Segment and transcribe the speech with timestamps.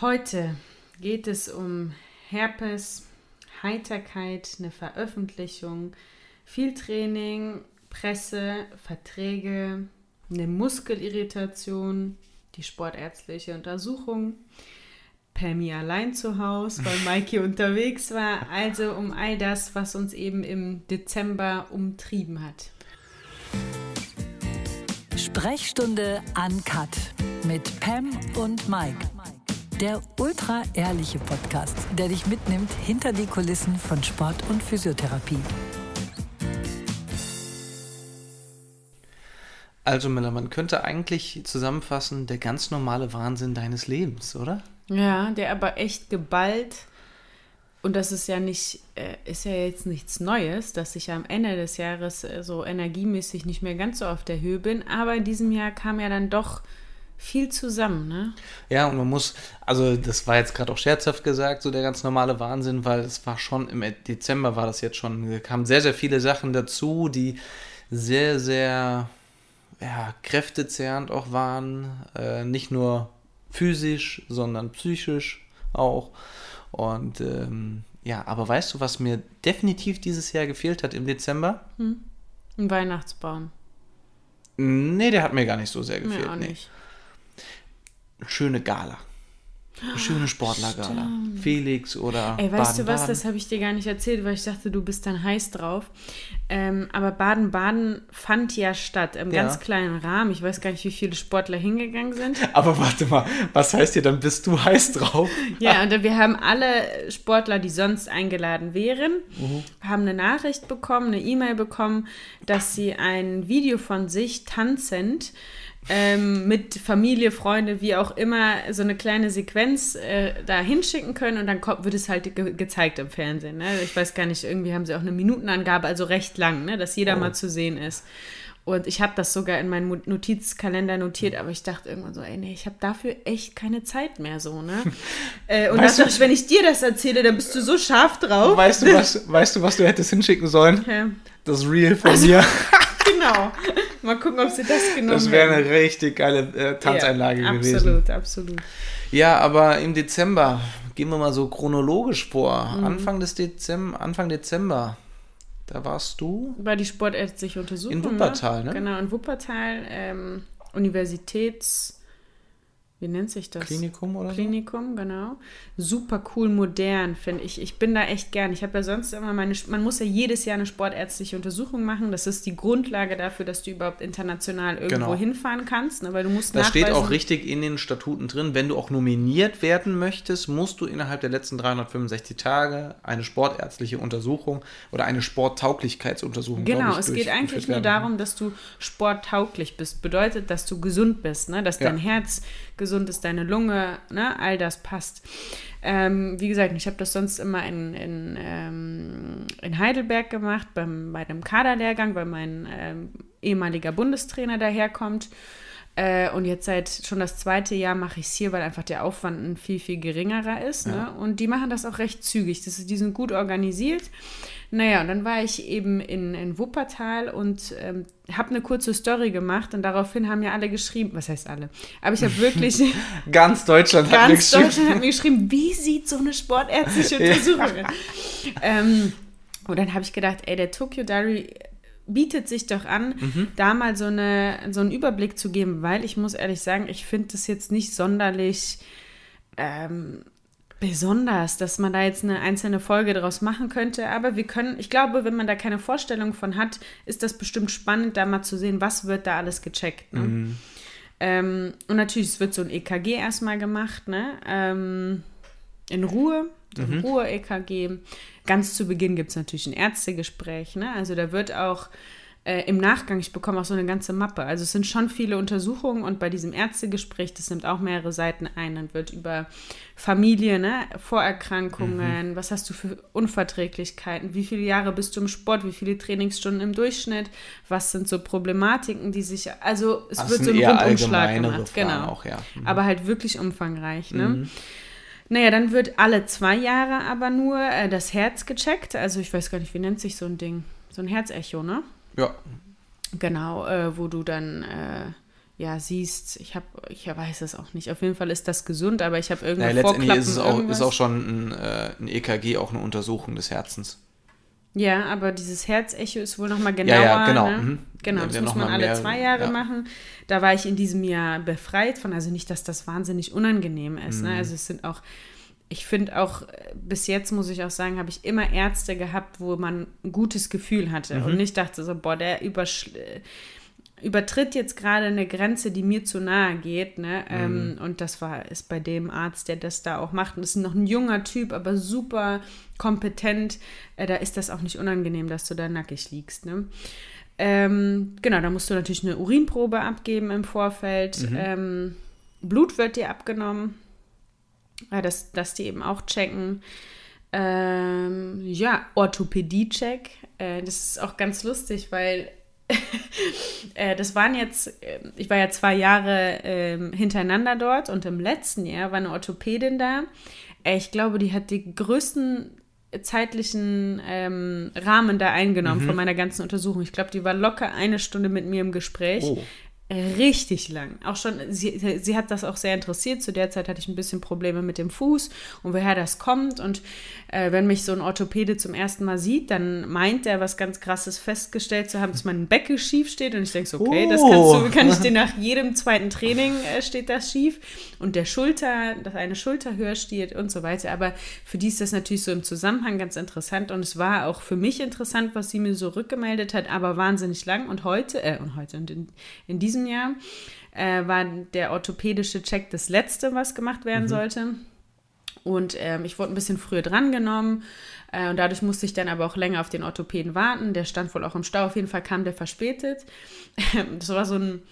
[0.00, 0.56] Heute
[1.02, 1.92] geht es um
[2.30, 3.06] Herpes,
[3.62, 5.92] Heiterkeit, eine Veröffentlichung,
[6.46, 7.60] viel Training,
[7.90, 9.88] Presse, Verträge,
[10.30, 12.16] eine Muskelirritation,
[12.54, 14.36] die sportärztliche Untersuchung,
[15.34, 18.48] Pammy allein zu Hause, weil Maiki unterwegs war.
[18.48, 22.70] Also um all das, was uns eben im Dezember umtrieben hat.
[25.14, 26.88] Sprechstunde Uncut
[27.44, 28.96] mit Pam und Mike.
[29.80, 35.38] Der ultra ehrliche Podcast, der dich mitnimmt hinter die Kulissen von Sport und Physiotherapie.
[39.82, 44.62] Also Miller, man könnte eigentlich zusammenfassen, der ganz normale Wahnsinn deines Lebens, oder?
[44.88, 46.84] Ja, der aber echt geballt.
[47.80, 51.56] Und das ist ja nicht, äh, ist ja jetzt nichts Neues, dass ich am Ende
[51.56, 54.86] des Jahres äh, so energiemäßig nicht mehr ganz so auf der Höhe bin.
[54.86, 56.60] Aber in diesem Jahr kam ja dann doch
[57.20, 58.32] viel zusammen, ne?
[58.70, 62.02] Ja, und man muss, also das war jetzt gerade auch scherzhaft gesagt, so der ganz
[62.02, 65.92] normale Wahnsinn, weil es war schon im Dezember war das jetzt schon, kamen sehr, sehr
[65.92, 67.38] viele Sachen dazu, die
[67.90, 69.10] sehr, sehr
[69.80, 71.90] ja, kräftezehrend auch waren.
[72.16, 73.10] Äh, nicht nur
[73.50, 76.10] physisch, sondern psychisch auch.
[76.70, 81.66] Und ähm, ja, aber weißt du, was mir definitiv dieses Jahr gefehlt hat im Dezember?
[81.76, 81.96] Hm?
[82.56, 83.50] Ein Weihnachtsbaum.
[84.56, 86.24] Nee, der hat mir gar nicht so sehr gefehlt.
[86.24, 86.56] Mir auch nee.
[88.26, 88.98] Schöne Gala.
[89.82, 91.08] Eine schöne Sportlergala.
[91.40, 94.44] Felix oder Ey, weißt du was, das habe ich dir gar nicht erzählt, weil ich
[94.44, 95.86] dachte, du bist dann heiß drauf.
[96.50, 99.42] Ähm, aber Baden-Baden fand ja statt, im Ja.
[99.42, 100.32] ganz kleinen Rahmen.
[100.32, 102.36] Ich weiß gar nicht, wie viele Sportler hingegangen sind.
[102.54, 105.30] Aber warte mal, was heißt dir, dann bist du heiß drauf?
[105.60, 109.62] Ja, und wir haben alle Sportler, die sonst eingeladen wären, Mhm.
[109.80, 112.06] haben eine Nachricht bekommen, eine E-Mail bekommen,
[112.44, 115.32] dass sie ein Video von sich tanzend
[115.88, 121.38] ähm, mit Familie, Freunde, wie auch immer, so eine kleine Sequenz äh, da hinschicken können
[121.38, 123.58] und dann kommt, wird es halt ge gezeigt im Fernsehen.
[123.58, 123.66] Ne?
[123.82, 126.76] Ich weiß gar nicht, irgendwie haben sie auch eine Minutenangabe, also recht lang, ne?
[126.78, 127.20] dass jeder Oh.
[127.20, 128.04] mal zu sehen ist.
[128.66, 132.36] Und ich habe das sogar in meinen Notizkalender notiert, aber ich dachte irgendwann so, ey,
[132.36, 134.82] nee, ich habe dafür echt keine Zeit mehr so, ne?
[135.48, 137.62] äh, und Weißt dann du- dachte ich, wenn ich dir das erzähle, dann bist du
[137.62, 138.56] so scharf drauf.
[138.56, 140.84] Weißt du, was, weißt du, was du hättest hinschicken sollen?
[140.86, 141.08] Ja,
[141.44, 142.44] Das Reel von mir.
[143.10, 143.50] genau.
[144.02, 147.76] Mal gucken, ob sie das genommen Das wäre eine richtig geile äh, Tanzeinlage ja, gewesen.
[147.76, 148.62] Absolut, absolut.
[149.12, 150.60] Ja, aber im Dezember,
[150.94, 152.76] gehen wir mal so chronologisch vor.
[152.76, 152.84] Mhm.
[152.84, 154.96] Anfang des Dezember, Anfang Dezember,
[155.66, 156.54] da warst du.
[156.58, 157.96] War die sportärztliche Untersuchung.
[157.96, 158.72] In Wuppertal, ne?
[158.72, 161.99] Genau, in Wuppertal, ähm, Universitäts...
[163.00, 163.64] Wie nennt sich das?
[163.64, 164.34] Klinikum oder so?
[164.34, 165.36] Klinikum, genau.
[165.78, 167.58] Super cool, modern, finde ich.
[167.60, 168.52] Ich bin da echt gern.
[168.52, 172.12] Ich habe ja sonst immer meine, man muss ja jedes Jahr eine sportärztliche Untersuchung machen.
[172.12, 175.14] Das ist die Grundlage dafür, dass du überhaupt international irgendwo Genau.
[175.14, 176.12] hinfahren kannst, ne?
[176.12, 179.62] weil du musst Da steht auch richtig in den Statuten drin, wenn du auch nominiert
[179.62, 184.62] werden möchtest, musst du innerhalb der letzten 365 Tage eine sportärztliche Untersuchung
[184.92, 190.02] oder eine Sporttauglichkeitsuntersuchung Genau, ich, es geht eigentlich nur darum, dass du sporttauglich bist.
[190.02, 191.62] Bedeutet, dass du gesund bist, ne?
[191.62, 191.88] dass Ja.
[191.88, 192.42] dein Herz
[192.80, 194.36] gesund ist, deine Lunge, ne?
[194.40, 195.24] all das passt.
[195.82, 201.12] Ähm, wie gesagt, ich habe das sonst immer in, in, ähm, in Heidelberg gemacht, beim,
[201.12, 203.10] bei dem Kaderlehrgang, weil mein ähm,
[203.40, 205.28] ehemaliger Bundestrainer daherkommt.
[206.00, 209.04] Äh, und jetzt seit schon das zweite Jahr mache ich es hier, weil einfach der
[209.04, 210.86] Aufwand ein viel, viel geringerer ist.
[210.86, 211.12] Ne?
[211.18, 212.64] Und die machen das auch recht zügig.
[212.64, 214.04] Das ist, die sind gut organisiert.
[214.70, 219.30] Naja, und dann war ich eben in, in Wuppertal und ähm, habe eine kurze Story
[219.30, 221.68] gemacht und daraufhin haben ja alle geschrieben, was heißt alle?
[222.00, 222.82] Aber ich habe wirklich,
[223.30, 224.64] Ganz Deutschland hat mir ganz geschrieben.
[224.64, 227.92] Deutschland hat mir geschrieben, wie sieht so eine sportärztliche Untersuchung aus?
[228.62, 229.12] Ähm,
[229.66, 231.52] und dann habe ich gedacht, ey, der Tokyo Diary
[232.12, 233.48] bietet sich doch an, Mhm.
[233.56, 237.06] da mal so, eine, so einen Überblick zu geben, weil ich muss ehrlich sagen, ich
[237.06, 238.78] finde das jetzt nicht sonderlich
[239.56, 240.24] ähm,
[240.78, 244.08] besonders, dass man da jetzt eine einzelne Folge draus machen könnte.
[244.08, 247.70] Aber wir können, ich glaube, wenn man da keine Vorstellung von hat, ist das bestimmt
[247.70, 250.12] spannend, da mal zu sehen, was wird da alles gecheckt.
[250.12, 250.20] Ne?
[250.20, 250.56] Mhm.
[251.20, 254.38] Ähm, und natürlich, es wird so ein EKG erstmal gemacht, ne?
[254.46, 255.22] Ähm,
[255.90, 256.46] in Ruhe,
[256.78, 257.98] ein Ruhe-EKG.
[258.46, 260.92] Ganz zu Beginn gibt es natürlich ein Ärztegespräch, ne?
[260.94, 261.88] Also da wird auch
[262.42, 264.42] äh, im Nachgang, ich bekomme auch so eine ganze Mappe.
[264.42, 268.48] Also es sind schon viele Untersuchungen und bei diesem Ärztegespräch, das nimmt auch mehrere Seiten
[268.54, 269.46] ein, dann wird über
[269.94, 275.66] Familie, ne, Vorerkrankungen, was hast du für Unverträglichkeiten, wie viele Jahre bist du im Sport,
[275.66, 277.28] wie viele Trainingsstunden im Durchschnitt,
[277.68, 281.68] was sind so Problematiken, die sich, also es Das wird sind so ein Rundumschlag gemacht,
[281.68, 282.06] Fragen genau.
[282.06, 282.38] auch, ja.
[282.54, 282.66] Mhm.
[282.66, 284.48] Aber halt wirklich umfangreich, ne?
[285.30, 288.94] Naja, dann wird alle zwei Jahre aber nur äh, das Herz gecheckt.
[288.94, 290.64] Also ich weiß gar nicht, wie nennt sich so ein Ding?
[290.90, 291.82] So ein Herzecho, ne?
[292.16, 292.34] Ja,
[293.18, 295.06] Genau, äh, wo du dann äh,
[295.58, 297.90] ja, siehst, ich habe, ich weiß es auch nicht.
[297.90, 300.60] Auf jeden Fall ist das gesund, aber ich habe irgendwo naja, letztendlich ist es auch,
[300.60, 303.98] ist auch schon ein, äh, ein EKG, auch eine Untersuchung des Herzens.
[304.74, 306.96] Ja, aber dieses Herzecho ist wohl nochmal genauer.
[306.96, 307.50] Ja, ja genau.
[307.50, 307.56] Ne?
[307.56, 307.78] Mhm.
[308.02, 309.50] Genau, das muss man alle mehr, zwei Jahre ja.
[309.50, 309.88] machen.
[310.26, 314.22] Da war ich in diesem Jahr befreit von, also nicht, dass das wahnsinnig unangenehm ist.
[314.22, 314.28] Ne?
[314.28, 314.34] Mhm.
[314.34, 314.38] Ne?
[314.38, 315.02] Also es sind auch,
[315.68, 316.42] ich finde auch,
[316.74, 320.50] bis jetzt muss ich auch sagen, habe ich immer Ärzte gehabt, wo man ein gutes
[320.50, 321.24] Gefühl hatte mhm.
[321.26, 322.90] und nicht dachte so, boah, der übersch
[324.02, 326.98] übertritt jetzt gerade eine Grenze, die mir zu nahe geht.
[326.98, 327.24] Ne?
[327.28, 327.36] Mhm.
[327.36, 330.36] Ähm, und das war ist bei dem Arzt, der das da auch macht.
[330.36, 332.40] Und das ist noch ein junger Typ, aber super
[332.78, 333.58] kompetent.
[333.96, 336.46] Äh, da ist das auch nicht unangenehm, dass du da nackig liegst.
[336.46, 336.66] Ne?
[337.38, 341.30] Ähm, genau, da musst du natürlich eine Urinprobe abgeben im Vorfeld.
[341.30, 341.36] Mhm.
[341.38, 341.96] Ähm,
[342.42, 343.74] Blut wird dir abgenommen,
[344.90, 346.62] äh, dass, dass die eben auch checken.
[347.32, 350.10] Ähm, ja, Orthopädie-Check.
[350.38, 352.30] Äh, das ist auch ganz lustig, weil
[353.96, 358.66] das waren jetzt, äh, ich war ja zwei Jahre äh, hintereinander dort und im letzten
[358.66, 360.04] Jahr war eine Orthopädin da.
[360.64, 362.56] Äh, ich glaube, die hat die größten
[363.02, 365.86] zeitlichen ähm, Rahmen da eingenommen mhm.
[365.86, 366.82] von meiner ganzen Untersuchung.
[366.82, 369.24] Ich glaube, die war locker eine Stunde mit mir im Gespräch.
[369.24, 369.38] Oh
[369.90, 370.98] richtig lang.
[371.04, 373.22] Auch schon, sie, sie hat das auch sehr interessiert.
[373.22, 375.30] Zu der Zeit hatte ich ein bisschen Probleme mit dem Fuß
[375.64, 376.60] und woher das kommt.
[376.60, 376.82] Und
[377.28, 380.78] äh, wenn mich so ein Orthopäde zum ersten Mal sieht, dann meint er, was ganz
[380.78, 383.34] krasses festgestellt zu haben, dass mein Becken schief steht.
[383.34, 384.10] Und ich denke so, okay, oh.
[384.10, 387.58] das kannst du, kann ich dir nach jedem zweiten Training äh, steht das schief.
[387.98, 390.92] Und der Schulter, dass eine Schulter höher steht und so weiter.
[390.92, 391.14] Aber
[391.44, 393.72] für die ist das natürlich so im Zusammenhang ganz interessant.
[393.72, 397.44] Und es war auch für mich interessant, was sie mir so rückgemeldet hat, aber wahnsinnig
[397.44, 397.68] lang.
[397.68, 399.08] Und heute, äh, und heute, und in,
[399.48, 400.14] in diesem diesem Jahr
[400.72, 404.08] äh, war der orthopädische Check das letzte, was gemacht werden mhm.
[404.08, 404.54] sollte.
[405.42, 407.62] Und ähm, ich wurde ein bisschen früher drangenommen.
[408.12, 410.74] Äh, und dadurch musste ich dann aber auch länger auf den Orthopäden warten.
[410.74, 411.64] Der stand wohl auch im Stau.
[411.64, 413.06] Auf jeden Fall kam der verspätet.
[413.98, 414.62] das war so ein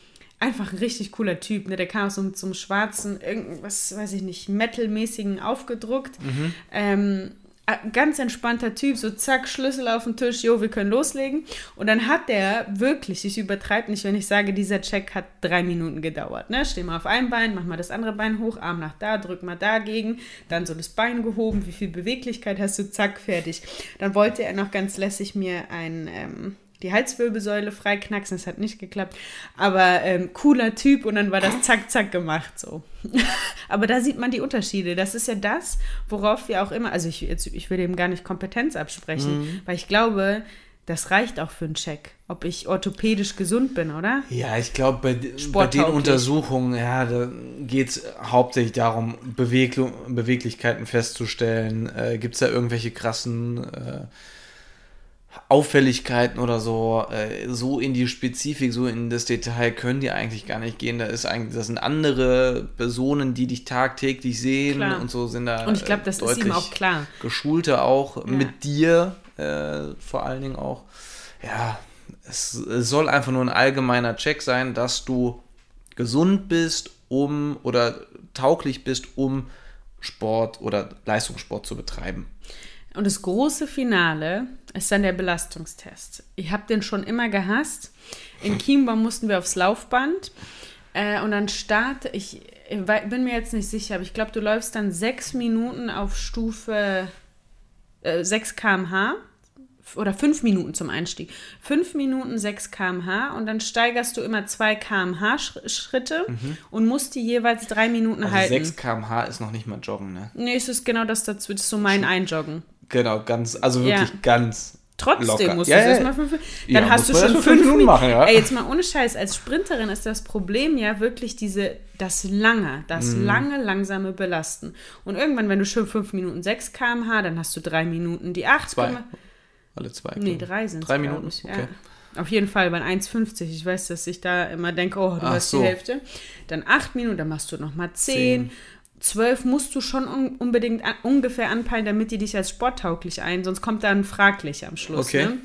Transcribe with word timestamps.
einfach 0.40 0.72
ein 0.72 0.78
richtig 0.78 1.10
cooler 1.12 1.40
Typ. 1.40 1.68
Ne? 1.68 1.76
Der 1.76 1.88
kam 1.88 2.06
aus 2.06 2.14
so 2.14 2.30
so 2.34 2.46
einem 2.46 2.54
schwarzen, 2.54 3.20
irgendwas, 3.20 3.96
weiß 3.96 4.12
ich 4.12 4.22
nicht, 4.22 4.48
metalmäßigen 4.48 5.40
aufgedruckt. 5.40 6.22
Mhm. 6.22 6.54
Ähm, 6.70 7.30
ganz 7.92 8.18
entspannter 8.18 8.74
Typ, 8.74 8.96
so 8.96 9.10
zack, 9.10 9.48
Schlüssel 9.48 9.88
auf 9.88 10.04
den 10.04 10.16
Tisch, 10.16 10.42
jo, 10.42 10.60
wir 10.60 10.68
können 10.68 10.90
loslegen. 10.90 11.44
Und 11.76 11.86
dann 11.86 12.06
hat 12.06 12.28
der 12.28 12.66
wirklich, 12.70 13.24
ich 13.24 13.38
übertreibe 13.38 13.90
nicht, 13.90 14.04
wenn 14.04 14.14
ich 14.14 14.26
sage, 14.26 14.52
dieser 14.52 14.80
Check 14.80 15.14
hat 15.14 15.26
drei 15.40 15.62
Minuten 15.62 16.00
gedauert. 16.00 16.50
Ne? 16.50 16.64
Steh 16.64 16.82
mal 16.82 16.96
auf 16.96 17.06
ein 17.06 17.30
Bein, 17.30 17.54
mach 17.54 17.64
mal 17.64 17.76
das 17.76 17.90
andere 17.90 18.12
Bein 18.12 18.38
hoch, 18.38 18.58
Arm 18.58 18.80
nach 18.80 18.94
da, 18.98 19.18
drück 19.18 19.42
mal 19.42 19.56
dagegen, 19.56 20.18
dann 20.48 20.66
so 20.66 20.74
das 20.74 20.88
Bein 20.88 21.22
gehoben, 21.22 21.66
wie 21.66 21.72
viel 21.72 21.88
Beweglichkeit 21.88 22.58
hast 22.58 22.78
du, 22.78 22.90
zack, 22.90 23.20
fertig. 23.20 23.62
Dann 23.98 24.14
wollte 24.14 24.44
er 24.44 24.54
noch 24.54 24.70
ganz 24.70 24.96
lässig 24.96 25.34
mir 25.34 25.70
ein 25.70 26.08
ähm, 26.10 26.56
die 26.82 26.92
Halswirbelsäule 26.92 27.72
freiknacksen. 27.72 28.36
Das 28.36 28.46
hat 28.46 28.58
nicht 28.58 28.78
geklappt. 28.78 29.16
Aber 29.56 30.02
ähm, 30.02 30.32
cooler 30.32 30.74
Typ 30.74 31.04
und 31.04 31.16
dann 31.16 31.30
war 31.30 31.40
das 31.40 31.62
zack, 31.62 31.90
zack 31.90 32.12
gemacht 32.12 32.58
so. 32.58 32.82
Aber 33.68 33.86
da 33.86 34.00
sieht 34.00 34.18
man 34.18 34.30
die 34.30 34.40
Unterschiede. 34.40 34.94
Das 34.96 35.14
ist 35.14 35.28
ja 35.28 35.34
das, 35.34 35.78
worauf 36.08 36.48
wir 36.48 36.62
auch 36.62 36.72
immer, 36.72 36.92
also 36.92 37.08
ich, 37.08 37.20
jetzt, 37.20 37.46
ich 37.46 37.70
will 37.70 37.80
eben 37.80 37.96
gar 37.96 38.08
nicht 38.08 38.24
Kompetenz 38.24 38.76
absprechen, 38.76 39.40
mhm. 39.40 39.60
weil 39.64 39.76
ich 39.76 39.88
glaube, 39.88 40.42
das 40.88 41.10
reicht 41.10 41.38
auch 41.38 41.50
für 41.50 41.66
einen 41.66 41.74
Check, 41.74 42.12
ob 42.28 42.46
ich 42.46 42.66
orthopädisch 42.66 43.36
gesund 43.36 43.74
bin, 43.74 43.90
oder? 43.90 44.22
Ja, 44.30 44.56
ich 44.56 44.72
glaube, 44.72 45.00
bei, 45.02 45.20
bei, 45.52 45.66
den 45.66 45.84
Untersuchungen, 45.84 46.74
ja, 46.74 47.04
da 47.04 47.30
geht 47.60 47.90
es 47.90 48.02
hauptsächlich 48.22 48.72
darum, 48.72 49.18
Bewegung, 49.36 49.92
Beweglichkeiten 50.14 50.86
festzustellen. 50.86 51.94
Äh, 51.94 52.16
Gibt 52.16 52.36
es 52.36 52.40
da 52.40 52.48
irgendwelche 52.48 52.90
krassen 52.90 53.64
äh, 53.64 54.06
Auffälligkeiten 55.48 56.38
oder 56.38 56.60
so, 56.60 57.06
äh, 57.10 57.48
so 57.48 57.80
in 57.80 57.94
die 57.94 58.08
Spezifik, 58.08 58.72
so 58.72 58.86
in 58.86 59.10
das 59.10 59.24
Detail 59.24 59.70
können 59.70 60.00
die 60.00 60.10
eigentlich 60.10 60.46
gar 60.46 60.58
nicht 60.58 60.78
gehen. 60.78 60.98
Da 60.98 61.06
ist 61.06 61.26
eigentlich, 61.26 61.54
das 61.54 61.66
sind 61.66 61.78
andere 61.78 62.68
Personen, 62.76 63.34
die 63.34 63.46
dich 63.46 63.64
tagtäglich 63.64 64.40
sehen 64.40 64.76
klar. 64.76 65.00
und 65.00 65.10
so 65.10 65.26
sind 65.26 65.46
da. 65.46 65.66
Und 65.66 65.76
ich 65.76 65.84
glaube, 65.84 66.02
das 66.04 66.20
ist 66.20 66.38
ihm 66.38 66.52
auch 66.52 66.70
klar. 66.70 67.06
Geschulte 67.20 67.82
auch 67.82 68.16
ja. 68.16 68.32
mit 68.32 68.64
dir, 68.64 69.16
äh, 69.36 69.94
vor 69.98 70.24
allen 70.24 70.42
Dingen 70.42 70.56
auch. 70.56 70.84
Ja, 71.42 71.78
es, 72.28 72.54
es 72.54 72.90
soll 72.90 73.08
einfach 73.08 73.32
nur 73.32 73.42
ein 73.42 73.48
allgemeiner 73.48 74.16
Check 74.16 74.42
sein, 74.42 74.74
dass 74.74 75.04
du 75.04 75.42
gesund 75.96 76.48
bist, 76.48 76.90
um 77.08 77.58
oder 77.62 78.00
tauglich 78.34 78.84
bist, 78.84 79.06
um 79.16 79.48
Sport 80.00 80.60
oder 80.60 80.90
Leistungssport 81.06 81.66
zu 81.66 81.76
betreiben. 81.76 82.26
Und 82.98 83.04
das 83.04 83.22
große 83.22 83.68
Finale 83.68 84.48
ist 84.74 84.90
dann 84.90 85.04
der 85.04 85.12
Belastungstest. 85.12 86.24
Ich 86.34 86.50
habe 86.50 86.64
den 86.68 86.82
schon 86.82 87.04
immer 87.04 87.28
gehasst. 87.28 87.92
In 88.42 88.58
Chiembaum 88.58 89.04
mussten 89.04 89.28
wir 89.28 89.38
aufs 89.38 89.54
Laufband. 89.54 90.32
Äh, 90.94 91.22
und 91.22 91.30
dann 91.30 91.48
starte 91.48 92.08
ich, 92.08 92.42
ich 92.68 92.84
bin 93.08 93.22
mir 93.22 93.34
jetzt 93.34 93.52
nicht 93.52 93.68
sicher, 93.68 93.94
aber 93.94 94.02
ich 94.02 94.14
glaube, 94.14 94.32
du 94.32 94.40
läufst 94.40 94.74
dann 94.74 94.90
sechs 94.90 95.32
Minuten 95.32 95.90
auf 95.90 96.16
Stufe 96.16 97.06
äh, 98.02 98.24
6 98.24 98.56
km/h 98.56 99.14
oder 99.94 100.12
fünf 100.12 100.42
Minuten 100.42 100.74
zum 100.74 100.90
Einstieg. 100.90 101.30
Fünf 101.60 101.94
Minuten 101.94 102.36
6 102.36 102.72
km/h 102.72 103.36
und 103.36 103.46
dann 103.46 103.60
steigerst 103.60 104.16
du 104.16 104.22
immer 104.22 104.46
2 104.46 104.74
km/h 104.74 105.38
Schritte 105.66 106.26
mhm. 106.26 106.58
und 106.72 106.86
musst 106.86 107.14
die 107.14 107.22
jeweils 107.22 107.68
drei 107.68 107.88
Minuten 107.88 108.24
also 108.24 108.34
halten. 108.34 108.64
6 108.64 108.74
km/h 108.74 109.22
ist 109.22 109.40
noch 109.40 109.52
nicht 109.52 109.68
mal 109.68 109.78
Joggen, 109.80 110.14
ne? 110.14 110.32
Nee, 110.34 110.56
es 110.56 110.68
ist 110.68 110.84
genau 110.84 111.04
das 111.04 111.22
dazu. 111.22 111.52
Das 111.52 111.62
ist 111.62 111.70
so 111.70 111.78
mein 111.78 112.04
Einjoggen. 112.04 112.64
Genau, 112.88 113.22
ganz, 113.24 113.56
also 113.60 113.84
wirklich 113.84 114.10
ja. 114.10 114.16
ganz. 114.22 114.78
Trotzdem 114.96 115.28
locker. 115.28 115.54
musst 115.54 115.70
du 115.70 115.74
ja, 115.74 115.78
es 115.78 115.98
ja. 115.98 116.04
mal 116.04 116.12
fünf, 116.12 116.32
dann 116.32 116.40
ja, 116.66 116.88
hast 116.88 117.08
du 117.08 117.14
schon 117.14 117.40
fünf 117.40 117.60
Minuten 117.60 117.84
machen, 117.84 118.08
ja. 118.08 118.24
Ey, 118.24 118.34
jetzt 118.34 118.50
mal 118.50 118.68
ohne 118.68 118.82
Scheiß, 118.82 119.14
als 119.14 119.36
Sprinterin 119.36 119.90
ist 119.90 120.04
das 120.06 120.24
Problem 120.24 120.76
ja 120.76 120.98
wirklich 120.98 121.36
diese, 121.36 121.76
das 121.98 122.24
lange, 122.24 122.84
das 122.88 123.14
mm. 123.14 123.24
lange, 123.24 123.62
langsame 123.62 124.10
Belasten. 124.10 124.74
Und 125.04 125.14
irgendwann, 125.14 125.48
wenn 125.48 125.60
du 125.60 125.64
schon 125.64 125.86
fünf 125.86 126.12
Minuten 126.12 126.42
sechs 126.42 126.72
km/h, 126.72 127.22
dann 127.22 127.38
hast 127.38 127.56
du 127.56 127.60
drei 127.60 127.84
Minuten 127.84 128.32
die 128.32 128.46
acht. 128.46 128.70
Zwei. 128.70 128.96
Alle 129.76 129.92
zwei. 129.92 130.16
Nee, 130.18 130.36
drei 130.36 130.66
sind. 130.66 130.88
Drei 130.88 130.98
Minuten, 130.98 131.28
ich, 131.28 131.44
okay. 131.44 131.68
Auf 132.16 132.28
jeden 132.28 132.48
Fall 132.48 132.70
bei 132.70 132.80
1,50. 132.80 133.42
Ich 133.42 133.64
weiß, 133.64 133.88
dass 133.88 134.04
ich 134.08 134.20
da 134.20 134.44
immer 134.46 134.72
denke, 134.72 134.98
oh, 134.98 135.10
du 135.10 135.26
Ach 135.26 135.34
hast 135.34 135.50
so. 135.50 135.60
die 135.60 135.66
Hälfte. 135.66 136.00
Dann 136.48 136.64
acht 136.66 136.96
Minuten, 136.96 137.18
dann 137.18 137.28
machst 137.28 137.52
du 137.52 137.58
nochmal 137.58 137.90
zehn. 137.92 138.48
zehn 138.48 138.50
zwölf 139.00 139.44
musst 139.44 139.74
du 139.74 139.80
schon 139.80 140.06
un 140.08 140.36
unbedingt 140.36 140.84
an, 140.84 140.94
ungefähr 141.02 141.50
anpeilen, 141.50 141.84
damit 141.84 142.10
die 142.10 142.18
dich 142.18 142.36
als 142.36 142.50
sporttauglich 142.50 143.22
ein, 143.22 143.44
sonst 143.44 143.60
kommt 143.60 143.84
dann 143.84 144.04
fraglich 144.04 144.66
am 144.66 144.76
Schluss. 144.76 145.08
Okay. 145.08 145.26
Ne? 145.26 145.38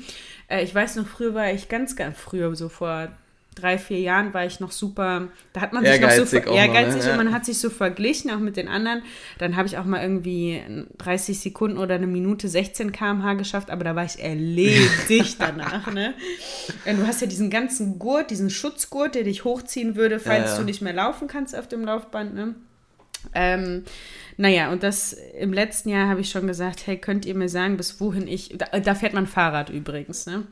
Äh, 0.48 0.64
ich 0.64 0.74
weiß 0.74 0.96
noch, 0.96 1.06
früher 1.06 1.34
war 1.34 1.50
ich 1.50 1.68
ganz, 1.68 1.96
ganz 1.96 2.18
früher, 2.18 2.54
so 2.54 2.68
vor 2.68 3.08
drei, 3.54 3.78
vier 3.78 4.00
Jahren 4.00 4.34
war 4.34 4.44
ich 4.44 4.60
noch 4.60 4.72
super, 4.72 5.28
da 5.52 5.60
hat 5.60 5.72
man 5.72 5.84
sich 5.84 5.92
ehrgeizig 5.92 6.44
noch 6.44 6.52
so 6.52 6.56
ehrgeizig 6.56 6.96
noch, 6.96 7.04
ne? 7.04 7.10
und 7.12 7.16
man 7.18 7.32
hat 7.32 7.44
sich 7.44 7.58
so 7.58 7.70
verglichen, 7.70 8.30
auch 8.30 8.40
mit 8.40 8.56
den 8.56 8.68
anderen. 8.68 9.02
Dann 9.38 9.56
habe 9.56 9.68
ich 9.68 9.78
auch 9.78 9.84
mal 9.84 10.02
irgendwie 10.02 10.60
30 10.98 11.38
Sekunden 11.38 11.78
oder 11.78 11.94
eine 11.94 12.06
Minute 12.06 12.48
16 12.48 12.92
km/h 12.92 13.34
geschafft, 13.34 13.70
aber 13.70 13.84
da 13.84 13.94
war 13.94 14.04
ich 14.04 14.20
erledigt 14.22 15.36
danach. 15.38 15.92
Ne? 15.92 16.14
Du 16.84 17.06
hast 17.06 17.20
ja 17.20 17.26
diesen 17.26 17.50
ganzen 17.50 17.98
Gurt, 17.98 18.30
diesen 18.30 18.50
Schutzgurt, 18.50 19.14
der 19.14 19.22
dich 19.22 19.44
hochziehen 19.44 19.94
würde, 19.94 20.18
falls 20.18 20.46
ja, 20.46 20.52
ja. 20.52 20.58
du 20.58 20.64
nicht 20.64 20.82
mehr 20.82 20.92
laufen 20.92 21.28
kannst 21.28 21.56
auf 21.56 21.68
dem 21.68 21.84
Laufband. 21.84 22.34
Ne? 22.34 22.54
Ähm, 23.34 23.84
naja, 24.36 24.72
und 24.72 24.82
das 24.82 25.12
im 25.12 25.52
letzten 25.52 25.88
Jahr 25.88 26.08
habe 26.08 26.20
ich 26.20 26.30
schon 26.30 26.46
gesagt, 26.46 26.86
hey, 26.86 26.96
könnt 26.96 27.24
ihr 27.24 27.34
mir 27.34 27.48
sagen, 27.48 27.76
bis 27.76 28.00
wohin 28.00 28.26
ich, 28.26 28.56
da, 28.56 28.78
da 28.80 28.94
fährt 28.94 29.14
man 29.14 29.26
Fahrrad 29.26 29.70
übrigens, 29.70 30.26
ne? 30.26 30.44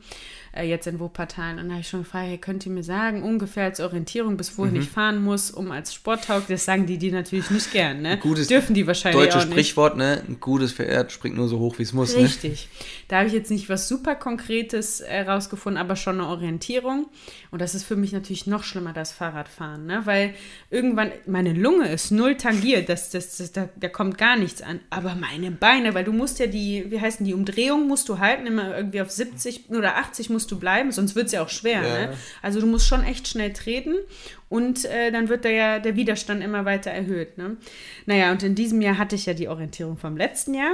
Äh, 0.53 0.63
jetzt 0.63 0.87
in 0.87 0.99
Wuppertal. 0.99 1.59
Und 1.59 1.67
da 1.67 1.73
habe 1.73 1.81
ich 1.81 1.87
schon 1.87 2.03
gefragt, 2.03 2.27
hey, 2.27 2.37
könnt 2.37 2.65
ihr 2.65 2.71
mir 2.71 2.83
sagen, 2.83 3.23
ungefähr 3.23 3.65
als 3.65 3.79
Orientierung, 3.79 4.37
bis 4.37 4.57
wohin 4.57 4.75
ich 4.75 4.89
fahren 4.89 5.23
muss, 5.23 5.51
um 5.51 5.71
als 5.71 5.93
Sporttaug, 5.93 6.43
das 6.47 6.65
sagen 6.65 6.85
die 6.85 6.97
die 6.97 7.11
natürlich 7.11 7.49
nicht 7.49 7.71
gern, 7.71 8.01
ne? 8.01 8.17
Gutes 8.17 8.47
Dürfen 8.47 8.73
die 8.73 8.85
wahrscheinlich 8.87 9.23
Deutsches 9.23 9.43
auch 9.43 9.45
nicht. 9.45 9.53
Sprichwort, 9.53 9.97
ne? 9.97 10.23
Ein 10.27 10.39
gutes 10.39 10.73
Pferd 10.73 11.11
springt 11.11 11.35
nur 11.35 11.47
so 11.47 11.59
hoch, 11.59 11.79
wie 11.79 11.83
es 11.83 11.93
muss, 11.93 12.15
ne? 12.15 12.23
Richtig. 12.23 12.69
Da 13.07 13.17
habe 13.17 13.27
ich 13.27 13.33
jetzt 13.33 13.51
nicht 13.51 13.69
was 13.69 13.87
super 13.87 14.15
Konkretes 14.15 15.01
äh, 15.01 15.21
rausgefunden, 15.21 15.79
aber 15.79 15.95
schon 15.95 16.19
eine 16.19 16.29
Orientierung. 16.29 17.07
Und 17.51 17.61
das 17.61 17.75
ist 17.75 17.83
für 17.83 17.95
mich 17.95 18.11
natürlich 18.13 18.47
noch 18.47 18.63
schlimmer, 18.63 18.93
das 18.93 19.11
Fahrradfahren, 19.11 19.85
ne? 19.85 20.01
Weil 20.05 20.33
irgendwann, 20.69 21.11
meine 21.25 21.53
Lunge 21.53 21.89
ist 21.89 22.11
null 22.11 22.37
tangiert, 22.37 22.89
das, 22.89 23.09
das, 23.09 23.37
das, 23.37 23.51
da, 23.51 23.69
da 23.75 23.89
kommt 23.89 24.17
gar 24.17 24.37
nichts 24.37 24.61
an. 24.61 24.79
Aber 24.89 25.15
meine 25.15 25.51
Beine, 25.51 25.93
weil 25.93 26.03
du 26.03 26.13
musst 26.13 26.39
ja 26.39 26.47
die, 26.47 26.85
wie 26.89 26.99
heißen 26.99 27.25
die, 27.25 27.33
Umdrehung 27.33 27.87
musst 27.87 28.09
du 28.09 28.19
halten, 28.19 28.45
immer 28.45 28.75
irgendwie 28.75 29.01
auf 29.01 29.09
70 29.09 29.69
oder 29.69 29.97
80 29.97 30.29
musst 30.29 30.42
du 30.47 30.59
bleiben, 30.59 30.91
sonst 30.91 31.15
wird 31.15 31.27
es 31.27 31.31
ja 31.31 31.43
auch 31.43 31.49
schwer, 31.49 31.81
Ja. 31.83 32.07
ne? 32.07 32.13
Also 32.41 32.59
du 32.59 32.67
musst 32.67 32.87
schon 32.87 33.03
echt 33.03 33.27
schnell 33.27 33.53
treten 33.53 33.95
und 34.49 34.85
äh, 34.85 35.11
dann 35.11 35.29
wird 35.29 35.45
da 35.45 35.49
ja 35.49 35.79
der 35.79 35.95
Widerstand 35.95 36.43
immer 36.43 36.65
weiter 36.65 36.91
erhöht, 36.91 37.37
ne? 37.37 37.57
Naja, 38.05 38.31
und 38.31 38.43
in 38.43 38.55
diesem 38.55 38.81
Jahr 38.81 38.97
hatte 38.97 39.15
ich 39.15 39.25
ja 39.25 39.33
die 39.33 39.47
Orientierung 39.47 39.97
vom 39.97 40.17
letzten 40.17 40.53
Jahr. 40.53 40.73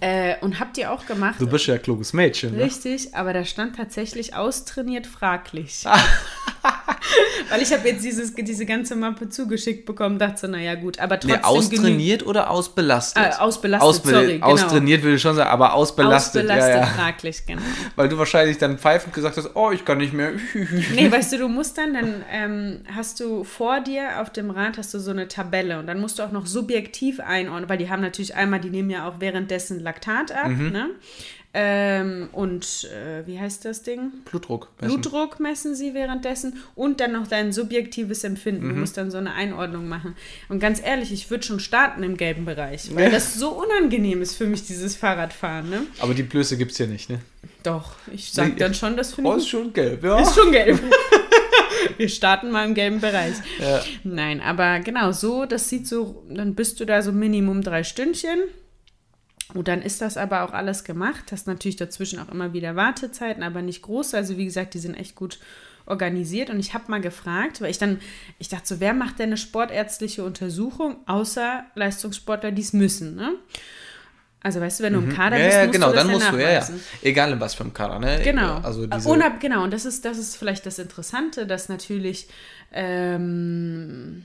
Äh, 0.00 0.34
und 0.40 0.58
habt 0.58 0.76
ihr 0.78 0.90
auch 0.90 1.06
gemacht? 1.06 1.36
Du 1.38 1.46
bist 1.46 1.66
ja 1.66 1.74
ein 1.74 1.82
kluges 1.82 2.12
Mädchen, 2.12 2.56
ne? 2.56 2.64
Richtig, 2.64 3.14
aber 3.14 3.32
da 3.32 3.44
stand 3.44 3.76
tatsächlich 3.76 4.34
austrainiert 4.34 5.06
fraglich. 5.06 5.84
Weil 7.50 7.62
ich 7.62 7.72
habe 7.72 7.88
jetzt 7.88 8.04
dieses, 8.04 8.34
diese 8.34 8.66
ganze 8.66 8.96
Mappe 8.96 9.28
zugeschickt 9.28 9.84
bekommen, 9.84 10.18
dachte 10.18 10.40
so, 10.40 10.46
naja 10.48 10.74
gut, 10.74 10.98
aber 10.98 11.20
trotzdem 11.20 11.40
Nee, 11.40 11.46
austrainiert 11.46 12.26
oder 12.26 12.50
ausbelastet? 12.50 13.22
Äh, 13.22 13.30
ausbelastet, 13.38 13.88
Ausbe 13.88 14.10
sorry, 14.10 14.34
genau. 14.34 14.46
Austrainiert 14.46 15.02
würde 15.02 15.16
ich 15.16 15.22
schon 15.22 15.36
sagen, 15.36 15.50
aber 15.50 15.74
ausbelastet, 15.74 16.42
ausbelastet 16.42 16.74
ja, 16.74 16.80
ja. 16.80 16.86
fraglich, 16.86 17.46
genau. 17.46 17.62
Weil 17.94 18.08
du 18.08 18.18
wahrscheinlich 18.18 18.58
dann 18.58 18.78
pfeifend 18.78 19.14
gesagt 19.14 19.36
hast, 19.36 19.50
oh, 19.54 19.70
ich 19.70 19.84
kann 19.84 19.98
nicht 19.98 20.12
mehr. 20.12 20.32
Nee, 20.94 21.10
weißt 21.10 21.32
du, 21.34 21.38
du 21.38 21.48
musst 21.48 21.78
dann, 21.78 21.94
dann 21.94 22.24
ähm, 22.30 22.80
hast 22.94 23.20
du 23.20 23.44
vor 23.44 23.80
dir 23.80 24.20
auf 24.20 24.30
dem 24.30 24.50
Rad 24.50 24.78
hast 24.78 24.94
du 24.94 24.98
so 24.98 25.10
eine 25.10 25.28
Tabelle 25.28 25.78
und 25.78 25.86
dann 25.86 26.00
musst 26.00 26.18
du 26.18 26.22
auch 26.22 26.32
noch 26.32 26.46
subjektiv 26.46 27.20
einordnen, 27.20 27.68
weil 27.68 27.78
die 27.78 27.90
haben 27.90 28.00
natürlich 28.00 28.34
einmal, 28.34 28.60
die 28.60 28.70
nehmen 28.70 28.90
ja 28.90 29.08
auch 29.08 29.20
währenddessen 29.20 29.61
Laktat 29.70 30.32
ab, 30.32 30.48
Mhm. 30.50 30.70
ne? 30.72 30.90
Ähm, 31.54 32.30
und 32.32 32.88
äh, 32.90 33.26
wie 33.26 33.38
heißt 33.38 33.66
das 33.66 33.82
Ding? 33.82 34.10
Blutdruck. 34.24 34.68
messen. 34.80 34.88
Blutdruck 35.00 35.38
messen 35.38 35.74
sie 35.74 35.92
währenddessen 35.92 36.56
und 36.74 36.98
dann 36.98 37.12
noch 37.12 37.26
dein 37.26 37.52
subjektives 37.52 38.24
Empfinden. 38.24 38.68
Mhm. 38.68 38.70
Du 38.70 38.76
musst 38.76 38.96
dann 38.96 39.10
so 39.10 39.18
eine 39.18 39.34
Einordnung 39.34 39.86
machen. 39.86 40.16
Und 40.48 40.60
ganz 40.60 40.80
ehrlich, 40.82 41.12
ich 41.12 41.28
würde 41.30 41.44
schon 41.44 41.60
starten 41.60 42.02
im 42.04 42.16
gelben 42.16 42.46
Bereich, 42.46 42.94
weil 42.94 43.10
das 43.10 43.34
so 43.34 43.50
unangenehm 43.50 44.22
ist 44.22 44.34
für 44.34 44.46
mich, 44.46 44.66
dieses 44.66 44.96
Fahrradfahren. 44.96 45.68
Ne? 45.68 45.82
Aber 46.00 46.14
die 46.14 46.22
Blöße 46.22 46.56
gibt 46.56 46.70
es 46.70 46.78
hier 46.78 46.86
nicht, 46.86 47.10
ne? 47.10 47.20
Doch, 47.64 47.96
ich 48.10 48.32
sag 48.32 48.54
Nee. 48.54 48.58
dann 48.58 48.72
schon, 48.72 48.96
das 48.96 49.12
finde 49.12 49.28
Oh, 49.28 49.36
ich 49.36 49.42
ist 49.42 49.48
schon 49.50 49.74
gelb, 49.74 50.02
ja. 50.04 50.20
ist 50.20 50.34
schon 50.34 50.52
gelb. 50.52 50.80
Wir 51.98 52.08
starten 52.08 52.50
mal 52.50 52.64
im 52.66 52.74
gelben 52.74 53.00
Bereich. 53.00 53.34
Ja. 53.60 53.82
Nein, 54.04 54.40
aber 54.40 54.80
genau 54.80 55.12
so, 55.12 55.44
das 55.44 55.68
sieht 55.68 55.86
so, 55.86 56.24
dann 56.30 56.54
bist 56.54 56.80
du 56.80 56.86
da 56.86 57.02
so 57.02 57.12
Minimum 57.12 57.60
drei 57.62 57.82
Stündchen. 57.84 58.38
Und 59.54 59.68
dann 59.68 59.82
ist 59.82 60.00
das 60.00 60.16
aber 60.16 60.42
auch 60.42 60.52
alles 60.52 60.84
gemacht. 60.84 61.30
Hast 61.30 61.46
natürlich 61.46 61.76
dazwischen 61.76 62.18
auch 62.18 62.28
immer 62.30 62.52
wieder 62.52 62.74
Wartezeiten, 62.76 63.42
aber 63.42 63.60
nicht 63.62 63.82
groß. 63.82 64.14
Also 64.14 64.36
wie 64.38 64.44
gesagt, 64.46 64.74
die 64.74 64.78
sind 64.78 64.94
echt 64.94 65.14
gut 65.14 65.38
organisiert. 65.84 66.48
Und 66.48 66.58
ich 66.60 66.74
habe 66.74 66.84
mal 66.88 67.00
gefragt, 67.00 67.60
weil 67.60 67.70
ich 67.70 67.78
dann, 67.78 68.00
ich 68.38 68.48
dachte 68.48 68.66
so, 68.66 68.80
wer 68.80 68.94
macht 68.94 69.18
denn 69.18 69.30
eine 69.30 69.36
sportärztliche 69.36 70.24
Untersuchung, 70.24 70.96
außer 71.06 71.64
Leistungssportler, 71.74 72.52
die 72.52 72.62
es 72.62 72.72
müssen, 72.72 73.14
ne? 73.16 73.34
Also 74.44 74.60
weißt 74.60 74.80
du, 74.80 74.84
wenn 74.84 74.94
du 74.94 74.98
im 74.98 75.08
Kader 75.10 75.38
Ja, 75.38 75.44
bist, 75.44 75.56
ja, 75.56 75.62
musst 75.66 75.72
genau, 75.74 75.86
du 75.90 75.92
das 75.94 76.02
dann 76.02 76.10
ja 76.10 76.18
musst 76.18 76.32
du, 76.32 76.36
ja, 76.36 76.50
ja. 76.50 76.60
nachweisen. 76.60 76.80
Egal 77.02 77.32
in 77.32 77.40
was 77.40 77.54
für 77.54 77.62
einem 77.62 77.74
Kader, 77.74 77.98
ne? 78.00 78.20
Genau. 78.24 78.56
Also 78.56 78.86
diese, 78.86 79.08
Unab 79.08 79.38
genau, 79.38 79.62
und 79.62 79.72
das 79.72 79.84
ist, 79.84 80.04
das 80.04 80.18
ist 80.18 80.36
vielleicht 80.36 80.66
das 80.66 80.80
Interessante, 80.80 81.46
dass 81.46 81.68
natürlich 81.68 82.26
ähm, 82.72 84.24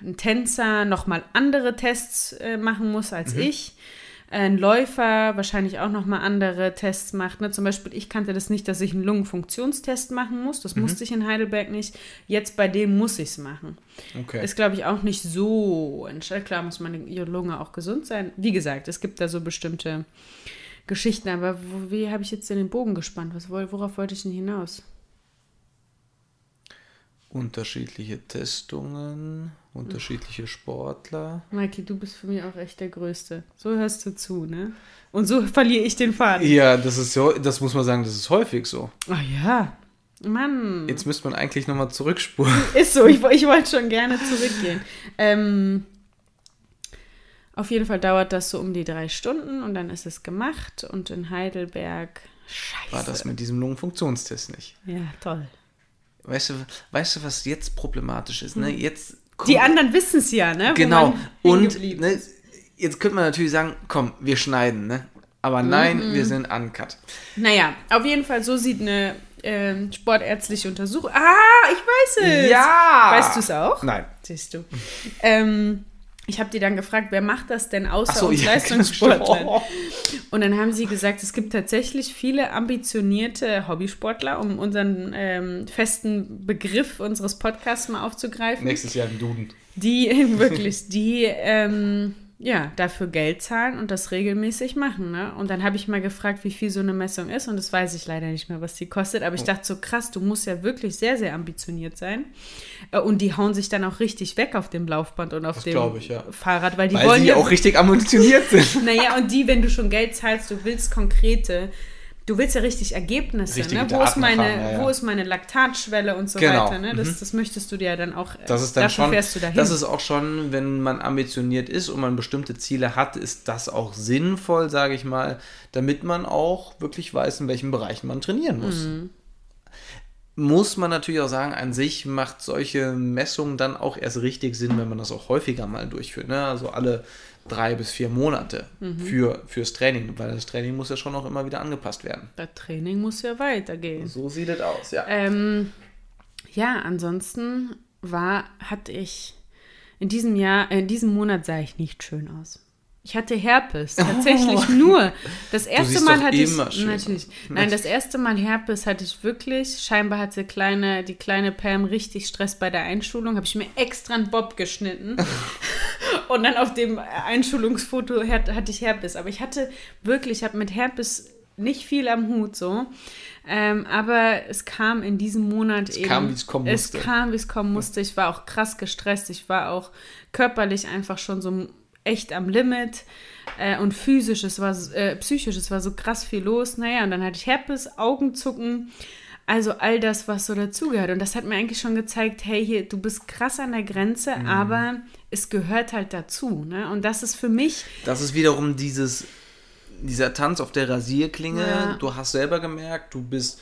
ein 0.00 0.16
Tänzer 0.16 0.84
nochmal 0.84 1.24
andere 1.32 1.74
Tests 1.74 2.32
äh, 2.34 2.56
machen 2.56 2.92
muss 2.92 3.12
als 3.12 3.34
Mhm. 3.34 3.40
ich. 3.40 3.74
Ein 4.30 4.58
Läufer 4.58 5.36
wahrscheinlich 5.36 5.78
auch 5.78 5.90
nochmal 5.90 6.20
andere 6.20 6.74
Tests 6.74 7.14
macht. 7.14 7.40
Ne? 7.40 7.50
Zum 7.50 7.64
Beispiel, 7.64 7.94
ich 7.94 8.10
kannte 8.10 8.34
das 8.34 8.50
nicht, 8.50 8.68
dass 8.68 8.82
ich 8.82 8.92
einen 8.92 9.02
Lungenfunktionstest 9.02 10.10
machen 10.10 10.44
muss. 10.44 10.58
Mhm. 10.58 10.62
Das 10.64 10.76
musste 10.76 11.04
ich 11.04 11.12
in 11.12 11.26
Heidelberg 11.26 11.70
nicht. 11.70 11.98
Jetzt 12.26 12.56
bei 12.56 12.68
dem 12.68 12.98
muss 12.98 13.18
ich 13.18 13.30
es 13.30 13.38
machen. 13.38 13.78
okay. 14.20 14.44
Ist, 14.44 14.56
glaube 14.56 14.74
ich, 14.74 14.84
auch 14.84 15.02
nicht 15.02 15.22
so 15.22 16.06
entscheidend. 16.06 16.46
Klar 16.46 16.62
muss 16.62 16.78
meine 16.78 16.98
Lunge 17.24 17.58
auch 17.58 17.72
gesund 17.72 18.06
sein. 18.06 18.32
Wie 18.36 18.52
gesagt, 18.52 18.88
es 18.88 19.00
gibt 19.00 19.18
da 19.20 19.28
so 19.28 19.40
bestimmte 19.40 20.04
Geschichten, 20.86 21.30
aber 21.30 21.58
wo, 21.62 21.90
wie 21.90 22.10
habe 22.10 22.22
ich 22.22 22.30
jetzt 22.30 22.50
denn 22.50 22.58
den 22.58 22.68
Bogen 22.68 22.94
gespannt? 22.94 23.34
Was, 23.34 23.48
worauf 23.48 23.96
wollte 23.96 24.14
ich 24.14 24.24
denn 24.24 24.32
hinaus? 24.32 24.82
Unterschiedliche 27.30 28.26
Testungen, 28.26 29.52
unterschiedliche 29.78 30.46
Sportler. 30.46 31.42
Mikey, 31.50 31.84
du 31.84 31.96
bist 31.96 32.16
für 32.16 32.26
mich 32.26 32.42
auch 32.42 32.56
echt 32.56 32.80
der 32.80 32.88
Größte. 32.88 33.44
So 33.56 33.70
hörst 33.70 34.04
du 34.04 34.14
zu, 34.14 34.44
ne? 34.44 34.72
Und 35.12 35.26
so 35.26 35.46
verliere 35.46 35.84
ich 35.84 35.96
den 35.96 36.12
Faden. 36.12 36.46
Ja, 36.46 36.76
das 36.76 36.98
ist 36.98 37.12
so, 37.12 37.32
das 37.32 37.60
muss 37.60 37.74
man 37.74 37.84
sagen, 37.84 38.04
das 38.04 38.14
ist 38.14 38.28
häufig 38.30 38.66
so. 38.66 38.90
Ach 39.08 39.22
ja. 39.22 39.76
Mann. 40.26 40.88
Jetzt 40.88 41.06
müsste 41.06 41.28
man 41.28 41.38
eigentlich 41.38 41.66
nochmal 41.68 41.90
zurückspulen. 41.90 42.52
Ist 42.74 42.92
so, 42.94 43.06
ich, 43.06 43.22
ich 43.22 43.46
wollte 43.46 43.70
schon 43.70 43.88
gerne 43.88 44.18
zurückgehen. 44.18 44.80
Ähm, 45.16 45.86
auf 47.54 47.70
jeden 47.70 47.86
Fall 47.86 48.00
dauert 48.00 48.32
das 48.32 48.50
so 48.50 48.58
um 48.58 48.72
die 48.72 48.84
drei 48.84 49.08
Stunden 49.08 49.62
und 49.62 49.74
dann 49.74 49.90
ist 49.90 50.06
es 50.06 50.22
gemacht 50.22 50.84
und 50.84 51.10
in 51.10 51.30
Heidelberg. 51.30 52.20
Scheiße. 52.48 52.92
War 52.92 53.04
das 53.04 53.24
mit 53.24 53.38
diesem 53.38 53.60
Lungenfunktionstest 53.60 54.56
nicht? 54.56 54.76
Ja, 54.86 55.02
toll. 55.20 55.46
Weißt 56.24 56.50
du, 56.50 56.54
weißt 56.92 57.16
du, 57.16 57.22
was 57.22 57.44
jetzt 57.44 57.76
problematisch 57.76 58.42
ist? 58.42 58.56
Ne? 58.56 58.70
Jetzt 58.70 59.10
Hm. 59.10 59.18
Die 59.46 59.58
anderen 59.58 59.92
wissen 59.92 60.18
es 60.18 60.32
ja, 60.32 60.54
ne? 60.54 60.74
Genau. 60.74 61.14
Und 61.42 61.80
ne, 62.00 62.20
jetzt 62.76 63.00
könnte 63.00 63.14
man 63.14 63.24
natürlich 63.24 63.52
sagen, 63.52 63.76
komm, 63.86 64.12
wir 64.20 64.36
schneiden, 64.36 64.86
ne? 64.86 65.06
Aber 65.40 65.62
nein, 65.62 66.12
wir 66.12 66.26
sind 66.26 66.50
uncut. 66.50 66.96
Naja, 67.36 67.74
auf 67.90 68.04
jeden 68.04 68.24
Fall, 68.24 68.42
so 68.42 68.56
sieht 68.56 68.80
eine 68.80 69.14
ähm, 69.44 69.92
sportärztliche 69.92 70.68
Untersuchung. 70.68 71.10
Ah, 71.12 71.70
ich 71.72 71.78
weiß 71.78 72.26
es. 72.44 72.50
Ja! 72.50 73.10
Weißt 73.12 73.36
du 73.36 73.40
es 73.40 73.50
auch? 73.50 73.82
Nein. 73.82 74.04
Siehst 74.22 74.54
du. 74.54 74.64
ähm, 75.22 75.84
ich 76.28 76.38
habe 76.38 76.50
die 76.50 76.58
dann 76.58 76.76
gefragt, 76.76 77.08
wer 77.10 77.22
macht 77.22 77.48
das 77.48 77.70
denn 77.70 77.86
außer 77.86 78.12
so, 78.12 78.28
uns 78.28 78.44
ja, 78.44 78.50
Leistungssportlern? 78.52 79.38
genau. 79.38 79.66
Und 80.30 80.42
dann 80.42 80.58
haben 80.58 80.72
sie 80.72 80.84
gesagt, 80.84 81.22
es 81.22 81.32
gibt 81.32 81.52
tatsächlich 81.52 82.12
viele 82.12 82.52
ambitionierte 82.52 83.66
Hobbysportler, 83.66 84.38
um 84.38 84.58
unseren 84.58 85.14
ähm, 85.16 85.66
festen 85.66 86.44
Begriff 86.46 87.00
unseres 87.00 87.38
Podcasts 87.38 87.88
mal 87.88 88.04
aufzugreifen. 88.04 88.66
Nächstes 88.66 88.92
Jahr 88.92 89.08
im 89.08 89.18
Duden. 89.18 89.48
die 89.74 90.10
wirklich, 90.38 90.88
die 90.90 91.24
ähm, 91.24 92.14
ja 92.40 92.70
dafür 92.76 93.08
Geld 93.08 93.42
zahlen 93.42 93.78
und 93.80 93.90
das 93.90 94.12
regelmäßig 94.12 94.76
machen. 94.76 95.10
Ne? 95.10 95.32
Und 95.34 95.50
dann 95.50 95.64
habe 95.64 95.74
ich 95.74 95.88
mal 95.88 96.00
gefragt, 96.00 96.44
wie 96.44 96.52
viel 96.52 96.70
so 96.70 96.78
eine 96.80 96.92
Messung 96.92 97.28
ist 97.30 97.48
und 97.48 97.56
das 97.56 97.72
weiß 97.72 97.94
ich 97.94 98.06
leider 98.06 98.28
nicht 98.28 98.48
mehr, 98.48 98.60
was 98.60 98.74
die 98.74 98.86
kostet. 98.86 99.24
Aber 99.24 99.34
ich 99.34 99.42
dachte 99.42 99.64
so 99.66 99.76
krass, 99.80 100.12
du 100.12 100.20
musst 100.20 100.46
ja 100.46 100.62
wirklich 100.62 100.96
sehr, 100.96 101.16
sehr 101.16 101.34
ambitioniert 101.34 101.96
sein. 101.96 102.26
Äh, 102.92 103.00
Und 103.00 103.18
die 103.22 103.36
hauen 103.36 103.54
sich 103.54 103.68
dann 103.68 103.82
auch 103.82 103.98
richtig 103.98 104.36
weg 104.36 104.54
auf 104.54 104.70
dem 104.70 104.86
Laufband 104.86 105.32
und 105.34 105.46
auf 105.46 105.56
Das 105.56 105.64
dem 105.64 105.96
ich, 105.96 106.08
ja. 106.08 106.24
Fahrrad, 106.30 106.78
weil 106.78 106.88
die 106.88 106.94
Weil 106.94 107.06
wollen 107.08 107.24
ja 107.24 107.34
auch 107.36 107.50
richtig 107.50 107.76
ambitioniert 107.76 108.44
sind. 108.50 108.84
naja, 108.84 109.16
und 109.16 109.32
die, 109.32 109.48
wenn 109.48 109.60
du 109.60 109.68
schon 109.68 109.90
Geld 109.90 110.14
zahlst, 110.14 110.50
du 110.52 110.64
willst 110.64 110.92
konkrete, 110.92 111.70
du 112.28 112.36
willst 112.36 112.54
ja 112.54 112.60
richtig 112.60 112.94
Ergebnisse. 112.94 113.56
Richtige 113.60 113.82
Ne? 113.82 113.90
Wo, 113.90 114.02
ist 114.02 114.16
meine, 114.16 114.42
haben, 114.42 114.72
ja, 114.72 114.80
wo 114.82 114.88
ist 114.88 115.02
meine 115.02 115.24
Laktatschwelle 115.24 116.14
und 116.14 116.28
so 116.30 116.38
Genau, 116.38 116.66
weiter. 116.66 116.78
Ne? 116.78 116.94
Das, 116.94 117.18
das 117.18 117.32
möchtest 117.32 117.72
du 117.72 117.76
dir 117.76 117.86
ja 117.88 117.96
dann 117.96 118.14
auch, 118.14 118.34
äh, 118.34 118.38
Das 118.46 118.62
ist 118.62 118.76
dann 118.76 118.84
dafür 118.84 119.04
schon, 119.04 119.12
fährst 119.12 119.34
du 119.36 119.40
dahin. 119.40 119.56
das 119.56 119.70
ist 119.70 119.82
auch 119.82 120.00
schon, 120.00 120.52
wenn 120.52 120.80
man 120.80 121.00
ambitioniert 121.00 121.68
ist 121.68 121.88
und 121.88 122.00
man 122.00 122.16
bestimmte 122.16 122.54
Ziele 122.54 122.96
hat, 122.96 123.16
ist 123.16 123.48
das 123.48 123.68
auch 123.68 123.94
sinnvoll, 123.94 124.68
sage 124.68 124.94
ich 124.94 125.04
mal, 125.04 125.38
damit 125.72 126.04
man 126.04 126.26
auch 126.26 126.80
wirklich 126.80 127.12
weiß, 127.12 127.40
in 127.40 127.48
welchen 127.48 127.70
Bereichen 127.70 128.06
man 128.06 128.20
trainieren 128.20 128.60
muss. 128.60 128.84
Mhm. 128.84 129.10
Muss 130.36 130.76
man 130.76 130.90
natürlich 130.90 131.20
auch 131.20 131.28
sagen, 131.28 131.52
an 131.52 131.72
sich 131.72 132.06
macht 132.06 132.42
solche 132.42 132.92
Messungen 132.92 133.56
dann 133.56 133.76
auch 133.76 133.96
erst 133.96 134.18
richtig 134.22 134.54
Sinn, 134.54 134.78
wenn 134.78 134.88
man 134.88 134.98
das 134.98 135.10
auch 135.10 135.28
häufiger 135.28 135.66
mal 135.66 135.88
durchführt. 135.88 136.28
Ne? 136.28 136.44
Also 136.44 136.68
alle 136.68 137.04
drei 137.48 137.74
bis 137.74 137.90
vier 137.90 138.08
Monate 138.08 138.66
Mhm. 138.80 138.98
für, 138.98 139.42
fürs 139.46 139.72
Training, 139.72 140.14
weil 140.18 140.30
das 140.32 140.46
Training 140.46 140.76
muss 140.76 140.88
ja 140.90 140.96
schon 140.96 141.14
auch 141.14 141.24
immer 141.26 141.44
wieder 141.46 141.60
angepasst 141.60 142.04
werden. 142.04 142.28
das 142.36 142.48
Training 142.54 143.00
muss 143.00 143.22
ja 143.22 143.38
weitergehen. 143.38 144.06
So 144.06 144.28
sieht 144.28 144.48
es 144.48 144.60
aus, 144.60 144.90
ja. 144.92 145.04
Ähm, 145.08 145.72
ja, 146.52 146.80
ansonsten 146.84 147.76
war, 148.02 148.44
hatte 148.60 148.92
ich 148.92 149.34
in 149.98 150.08
diesem 150.08 150.36
Jahr, 150.36 150.70
äh, 150.70 150.78
in 150.80 150.86
diesem 150.86 151.12
Monat 151.12 151.44
sah 151.44 151.58
ich 151.58 151.78
nicht 151.78 152.02
schön 152.04 152.30
aus. 152.40 152.60
Ich 153.04 153.16
hatte 153.16 153.34
Herpes, 153.36 153.96
tatsächlich 153.96 154.68
nur. 154.68 155.12
Das 155.50 155.66
erste 155.66 155.98
Oh. 156.00 156.04
Mal 156.04 156.20
hatte 156.22 156.36
ich, 156.36 156.54
natürlich, 156.56 157.26
nein, 157.48 157.70
das 157.70 157.84
erste 157.86 158.18
Mal 158.18 158.36
Herpes 158.36 158.86
hatte 158.86 159.02
ich 159.02 159.24
wirklich. 159.24 159.78
Scheinbar 159.80 160.18
hatte 160.18 160.44
kleine, 160.44 161.04
die 161.04 161.14
kleine 161.14 161.50
Pam 161.50 161.84
richtig 161.84 162.26
Stress 162.26 162.58
bei 162.58 162.68
der 162.70 162.82
Einschulung. 162.82 163.36
Habe 163.36 163.46
ich 163.46 163.54
mir 163.54 163.66
extra 163.76 164.14
einen 164.14 164.30
Bob 164.30 164.56
geschnitten. 164.58 165.16
Und 166.28 166.42
dann 166.44 166.56
auf 166.56 166.74
dem 166.74 166.98
Einschulungsfoto 167.26 168.22
hat- 168.26 168.50
hatte 168.54 168.70
ich 168.70 168.80
Herpes. 168.80 169.16
Aber 169.16 169.28
ich 169.28 169.40
hatte 169.40 169.70
wirklich, 170.02 170.38
ich 170.38 170.44
habe 170.44 170.56
mit 170.58 170.74
Herpes 170.74 171.30
nicht 171.56 171.84
viel 171.84 172.08
am 172.08 172.28
Hut 172.28 172.54
so. 172.54 172.86
Ähm, 173.46 173.86
aber 173.86 174.42
es 174.48 174.64
kam 174.64 175.02
in 175.02 175.18
diesem 175.18 175.48
Monat 175.48 175.88
Es 175.88 175.96
eben. 175.96 176.08
kam, 176.08 176.28
wie 176.28 176.32
es 176.34 176.46
kommen 176.46 176.66
Es 176.66 176.92
musste. 176.92 176.98
kam, 176.98 177.32
wie 177.32 177.36
es 177.36 177.48
kommen 177.48 177.72
musste. 177.72 178.00
Ich 178.00 178.16
war 178.16 178.28
auch 178.28 178.46
krass 178.46 178.76
gestresst. 178.78 179.30
Ich 179.30 179.48
war 179.48 179.70
auch 179.70 179.90
körperlich 180.32 180.86
einfach 180.88 181.18
schon 181.18 181.40
so 181.42 181.66
echt 182.04 182.32
am 182.32 182.48
Limit. 182.48 183.04
Äh, 183.58 183.78
und 183.78 183.92
physisch, 183.94 184.44
es 184.44 184.60
war 184.60 184.76
äh, 184.94 185.16
psychisch, 185.16 185.56
es 185.56 185.70
war 185.70 185.80
so 185.80 185.92
krass 185.94 186.22
viel 186.24 186.42
los. 186.44 186.76
Naja, 186.78 187.02
und 187.04 187.10
dann 187.10 187.24
hatte 187.24 187.36
ich 187.38 187.46
Herpes, 187.46 187.98
Augenzucken. 187.98 188.92
Also 189.48 189.72
all 189.78 189.98
das, 189.98 190.28
was 190.28 190.44
so 190.44 190.54
dazugehört. 190.54 191.10
Und 191.10 191.20
das 191.20 191.34
hat 191.34 191.44
mir 191.44 191.54
eigentlich 191.56 191.80
schon 191.80 191.94
gezeigt, 191.94 192.44
hey, 192.44 192.64
hier, 192.64 192.86
du 192.86 192.98
bist 192.98 193.26
krass 193.26 193.58
an 193.58 193.72
der 193.72 193.82
Grenze, 193.82 194.36
Mhm. 194.36 194.46
aber 194.46 194.96
es 195.30 195.48
gehört 195.48 195.94
halt 195.94 196.12
dazu. 196.12 196.66
Ne? 196.68 196.90
Und 196.92 197.02
das 197.02 197.22
ist 197.22 197.34
für 197.34 197.48
mich, 197.48 197.84
Das 198.04 198.20
ist 198.20 198.34
wiederum 198.34 198.76
dieses, 198.76 199.24
dieser 200.02 200.34
Tanz 200.34 200.60
auf 200.60 200.70
der 200.70 200.90
Rasierklinge. 200.90 201.66
Ja. 201.66 201.96
Du 201.98 202.14
hast 202.14 202.32
selber 202.32 202.60
gemerkt, 202.60 203.14
du 203.14 203.22
bist 203.22 203.60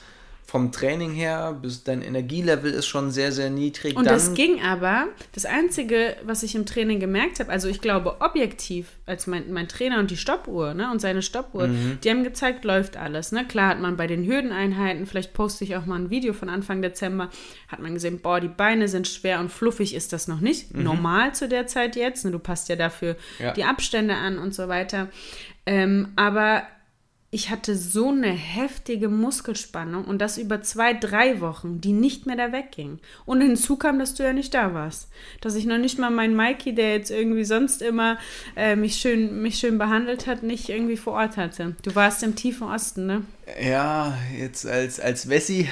vom 0.57 0.73
Training 0.73 1.13
her, 1.13 1.55
bist, 1.61 1.87
dein 1.87 2.01
Energielevel 2.01 2.73
ist 2.73 2.87
schon 2.87 3.11
sehr, 3.11 3.31
sehr 3.31 3.51
niedrig. 3.51 3.95
Und 3.95 4.07
das 4.07 4.33
ging 4.33 4.63
aber, 4.63 5.05
das 5.35 5.45
Einzige, 5.45 6.17
was 6.25 6.43
ich 6.43 6.55
im 6.55 6.65
Training 6.65 6.99
gemerkt 6.99 7.41
habe, 7.41 7.53
also 7.53 7.69
ich 7.69 7.83
glaube 7.83 8.17
objektiv, 8.21 8.87
als 9.05 9.27
mein, 9.27 9.53
mein 9.53 9.69
Trainer 9.69 9.99
und 9.99 10.11
die 10.11 10.17
Stoppuhr 10.17 10.73
ne, 10.73 10.91
und 10.91 11.01
seine 11.01 11.21
Stoppuhr, 11.21 11.67
Mhm. 11.69 11.99
die 12.03 12.09
haben 12.11 12.25
gezeigt, 12.25 12.65
läuft 12.65 12.97
alles. 12.97 13.33
Ne? 13.33 13.45
Klar 13.47 13.69
hat 13.69 13.81
man 13.81 13.99
bei 13.99 14.07
den 14.07 14.25
Hürdeneinheiten, 14.25 15.05
vielleicht 15.05 15.35
poste 15.35 15.63
ich 15.65 15.77
auch 15.77 15.85
mal 15.85 15.97
ein 16.01 16.09
Video 16.09 16.33
von 16.33 16.49
Anfang 16.49 16.81
Dezember, 16.81 17.29
hat 17.69 17.81
man 17.81 17.93
gesehen, 17.93 18.21
boah, 18.21 18.41
die 18.41 18.49
Beine 18.49 18.89
sind 18.89 19.07
schwer 19.09 19.41
und 19.41 19.53
fluffig 19.53 19.95
ist 19.95 20.15
das 20.15 20.27
noch 20.27 20.41
nicht. 20.41 20.75
Normal 20.75 21.35
zu 21.35 21.49
der 21.49 21.67
Zeit 21.67 21.97
jetzt. 21.97 22.25
Ne? 22.25 22.31
Du 22.31 22.39
passt 22.39 22.71
ja 22.71 22.77
dafür 22.77 23.17
Ja. 23.39 23.53
die 23.53 23.65
Abstände 23.65 24.15
an 24.15 24.39
und 24.39 24.55
so 24.55 24.69
weiter. 24.69 25.09
Ähm, 25.67 26.09
aber 26.17 26.63
ich 27.37 27.51
hatte 27.51 27.77
so 27.77 28.09
eine 28.09 28.31
heftige 28.31 29.11
Muskelspannung 29.11 30.07
und 30.07 30.21
das 30.21 30.39
über 30.39 30.63
zwei, 30.63 30.95
drei 30.95 31.43
Wochen, 31.43 31.83
die 31.83 31.93
nicht 31.93 32.25
mehr 32.25 32.35
da 32.35 32.51
wegging. 32.51 32.99
Und 33.27 33.43
hinzu 33.43 33.77
kam, 33.77 33.99
dass 33.99 34.15
du 34.15 34.23
ja 34.23 34.33
nicht 34.33 34.55
da 34.55 34.73
warst. 34.73 35.11
Dass 35.43 35.55
ich 35.55 35.67
noch 35.67 35.77
nicht 35.77 35.99
mal 35.99 36.11
meinen 36.11 36.35
Mikey, 36.35 36.75
der 36.75 36.95
jetzt 36.95 37.11
irgendwie 37.11 37.45
sonst 37.45 37.83
immer 37.83 38.17
äh, 38.57 38.75
mich, 38.75 38.97
schön, 38.97 39.43
mich 39.43 39.59
schön 39.59 39.77
behandelt 39.77 40.27
hat, 40.27 40.45
nicht 40.45 40.71
irgendwie 40.71 40.97
vor 40.97 41.13
Ort 41.13 41.37
hatte. 41.37 41.77
Du 41.83 41.95
warst 41.95 42.23
im 42.23 42.37
tiefen 42.37 42.69
Osten, 42.69 43.05
ne? 43.05 43.23
Ja, 43.63 44.17
jetzt 44.35 44.65
als, 44.67 44.99
als 44.99 45.29
Wessi 45.29 45.69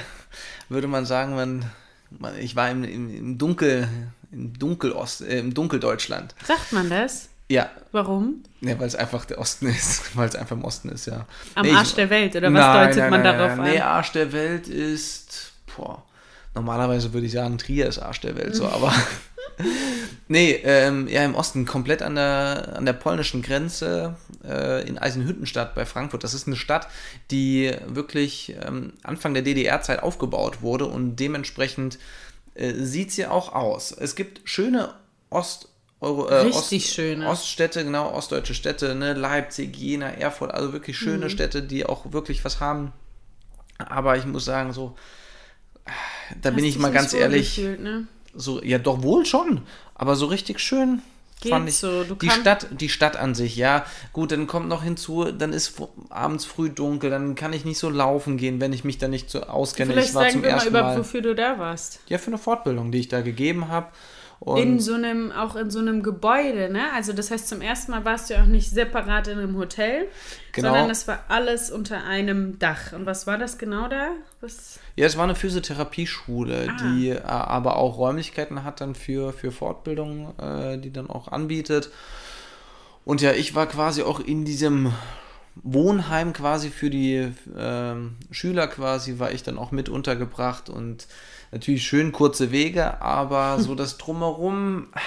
würde 0.68 0.86
man 0.86 1.06
sagen, 1.06 1.34
man, 1.34 1.64
man, 2.10 2.38
ich 2.38 2.56
war 2.56 2.70
im, 2.70 2.84
im, 2.84 3.08
im 3.08 3.38
Dunkel, 3.38 3.88
im 4.30 4.52
Dunkelost, 4.58 5.22
äh, 5.22 5.38
im 5.38 5.54
Dunkeldeutschland. 5.54 6.34
Sagt 6.44 6.74
man 6.74 6.90
das? 6.90 7.30
Ja, 7.54 7.70
Warum? 7.92 8.42
ja 8.60 8.78
weil 8.78 8.86
es 8.88 8.96
einfach 8.96 9.24
der 9.24 9.38
Osten 9.38 9.66
ist, 9.66 10.16
weil 10.16 10.28
es 10.28 10.36
einfach 10.36 10.56
im 10.56 10.64
Osten 10.64 10.88
ist, 10.88 11.06
ja. 11.06 11.26
Am 11.54 11.64
Nee, 11.64 11.70
ich- 11.72 11.76
Arsch 11.76 11.94
der 11.94 12.10
Welt, 12.10 12.34
oder 12.36 12.52
was 12.52 12.60
Nein, 12.60 12.86
deutet 12.88 12.98
nein, 12.98 13.10
man 13.10 13.22
nein, 13.22 13.38
darauf 13.38 13.56
nein. 13.58 13.70
Nee, 13.72 13.80
an? 13.80 13.88
Arsch 13.88 14.12
der 14.12 14.32
Welt 14.32 14.68
ist, 14.68 15.52
boah, 15.76 16.02
normalerweise 16.54 17.12
würde 17.12 17.26
ich 17.26 17.32
sagen, 17.32 17.58
Trier 17.58 17.86
ist 17.88 17.98
Arsch 17.98 18.20
der 18.20 18.36
Welt, 18.36 18.54
so, 18.54 18.66
aber 18.66 18.92
nee, 20.28 20.52
ähm, 20.64 21.06
ja, 21.08 21.24
im 21.24 21.34
Osten, 21.34 21.64
komplett 21.64 22.02
an 22.02 22.16
der, 22.16 22.72
an 22.76 22.84
der 22.86 22.92
polnischen 22.92 23.40
Grenze 23.42 24.16
äh, 24.44 24.86
in 24.88 24.98
Eisenhüttenstadt 24.98 25.74
bei 25.76 25.86
Frankfurt. 25.86 26.24
Das 26.24 26.34
ist 26.34 26.46
eine 26.48 26.56
Stadt, 26.56 26.88
die 27.30 27.72
wirklich 27.86 28.54
ähm, 28.66 28.94
Anfang 29.04 29.34
der 29.34 29.44
DDR-Zeit 29.44 30.02
aufgebaut 30.02 30.60
wurde 30.62 30.86
und 30.86 31.16
dementsprechend 31.16 31.98
äh, 32.54 32.72
sieht 32.74 33.12
sie 33.12 33.26
auch 33.26 33.52
aus. 33.52 33.92
Es 33.92 34.16
gibt 34.16 34.40
schöne 34.44 34.94
Ost- 35.30 35.68
Euro, 36.04 36.26
äh, 36.28 36.36
Richtig 36.42 36.90
schöne. 36.90 37.28
Oststädte, 37.28 37.84
genau, 37.84 38.12
ostdeutsche 38.12 38.54
Städte, 38.54 38.94
ne, 38.94 39.14
Leipzig, 39.14 39.76
Jena, 39.76 40.10
Erfurt, 40.10 40.52
also 40.52 40.72
wirklich 40.72 41.00
Mhm. 41.00 41.04
schöne 41.04 41.30
Städte, 41.30 41.62
die 41.62 41.86
auch 41.86 42.12
wirklich 42.12 42.44
was 42.44 42.60
haben. 42.60 42.92
Aber 43.78 44.16
ich 44.16 44.24
muss 44.26 44.44
sagen, 44.44 44.72
so, 44.72 44.94
da 46.40 46.50
bin 46.50 46.58
Hast 46.60 46.64
ich 46.68 46.74
dich 46.74 46.82
mal 46.82 46.92
ganz 46.92 47.12
ehrlich, 47.12 47.56
gefühlt, 47.56 47.80
ne? 47.80 48.06
so, 48.34 48.62
ja 48.62 48.78
doch 48.78 49.02
wohl 49.02 49.26
schon, 49.26 49.62
aber 49.94 50.16
so 50.16 50.26
richtig 50.26 50.60
schön 50.60 51.02
Geht 51.40 51.50
fand 51.52 51.68
ich. 51.68 51.76
so, 51.78 52.04
die 52.04 52.30
Stadt, 52.30 52.68
die 52.70 52.88
Stadt 52.88 53.16
an 53.16 53.34
sich, 53.34 53.56
ja, 53.56 53.84
gut, 54.12 54.32
dann 54.32 54.46
kommt 54.46 54.68
noch 54.68 54.82
hinzu, 54.82 55.24
dann 55.32 55.52
ist 55.52 55.74
abends 56.08 56.44
früh 56.44 56.70
dunkel, 56.70 57.10
dann 57.10 57.34
kann 57.34 57.52
ich 57.52 57.64
nicht 57.64 57.78
so 57.78 57.90
laufen 57.90 58.36
gehen, 58.38 58.60
wenn 58.60 58.72
ich 58.72 58.84
mich 58.84 58.98
da 58.98 59.08
nicht 59.08 59.28
so 59.30 59.42
auskenne. 59.42 59.92
Vielleicht 59.92 60.10
ich 60.10 60.14
war 60.14 60.22
sagen 60.22 60.32
zum 60.34 60.42
wir 60.42 60.50
mal 60.50 60.54
ersten 60.56 60.68
über, 60.70 60.82
Mal, 60.82 60.98
wofür 60.98 61.20
du 61.20 61.34
da 61.34 61.58
warst. 61.58 62.00
ja, 62.08 62.18
für 62.18 62.28
eine 62.28 62.38
Fortbildung, 62.38 62.92
die 62.92 62.98
ich 63.00 63.08
da 63.08 63.20
gegeben 63.20 63.68
habe. 63.68 63.88
Und 64.44 64.58
in 64.58 64.78
so 64.78 64.92
einem, 64.92 65.32
auch 65.32 65.56
in 65.56 65.70
so 65.70 65.78
einem 65.78 66.02
Gebäude, 66.02 66.68
ne? 66.70 66.92
Also 66.94 67.14
das 67.14 67.30
heißt, 67.30 67.48
zum 67.48 67.62
ersten 67.62 67.92
Mal 67.92 68.04
warst 68.04 68.28
du 68.28 68.34
ja 68.34 68.42
auch 68.42 68.46
nicht 68.46 68.68
separat 68.70 69.26
in 69.28 69.38
einem 69.38 69.56
Hotel, 69.56 70.06
Genau. 70.52 70.68
sondern 70.68 70.90
es 70.90 71.08
war 71.08 71.24
alles 71.28 71.70
unter 71.70 72.04
einem 72.04 72.58
Dach. 72.58 72.92
Und 72.92 73.06
was 73.06 73.26
war 73.26 73.38
das 73.38 73.56
genau 73.56 73.88
da? 73.88 74.08
Was? 74.42 74.78
Ja, 74.96 75.06
es 75.06 75.16
war 75.16 75.24
eine 75.24 75.34
Physiotherapieschule, 75.34 76.68
Ah. 76.70 76.76
die 76.82 77.08
äh, 77.08 77.20
aber 77.22 77.76
auch 77.78 77.96
Räumlichkeiten 77.96 78.64
hat 78.64 78.80
dann 78.80 78.94
für, 78.94 79.32
für 79.32 79.50
Fortbildung, 79.50 80.38
äh, 80.38 80.76
die 80.78 80.92
dann 80.92 81.08
auch 81.08 81.28
anbietet. 81.28 81.90
Und 83.06 83.20
ja, 83.22 83.32
ich 83.32 83.54
war 83.54 83.66
quasi 83.66 84.02
auch 84.02 84.20
in 84.20 84.44
diesem 84.44 84.92
Wohnheim 85.56 86.32
quasi 86.32 86.70
für 86.70 86.90
die 86.90 87.32
ähm, 87.56 88.16
Schüler 88.30 88.66
quasi, 88.66 89.18
war 89.18 89.32
ich 89.32 89.42
dann 89.42 89.58
auch 89.58 89.70
mit 89.70 89.88
untergebracht 89.88 90.68
und 90.68 91.06
natürlich 91.52 91.86
schön 91.86 92.12
kurze 92.12 92.50
Wege, 92.50 93.00
aber 93.00 93.60
so 93.60 93.74
das 93.74 93.96
Drumherum 93.98 94.88
ah, 94.92 95.00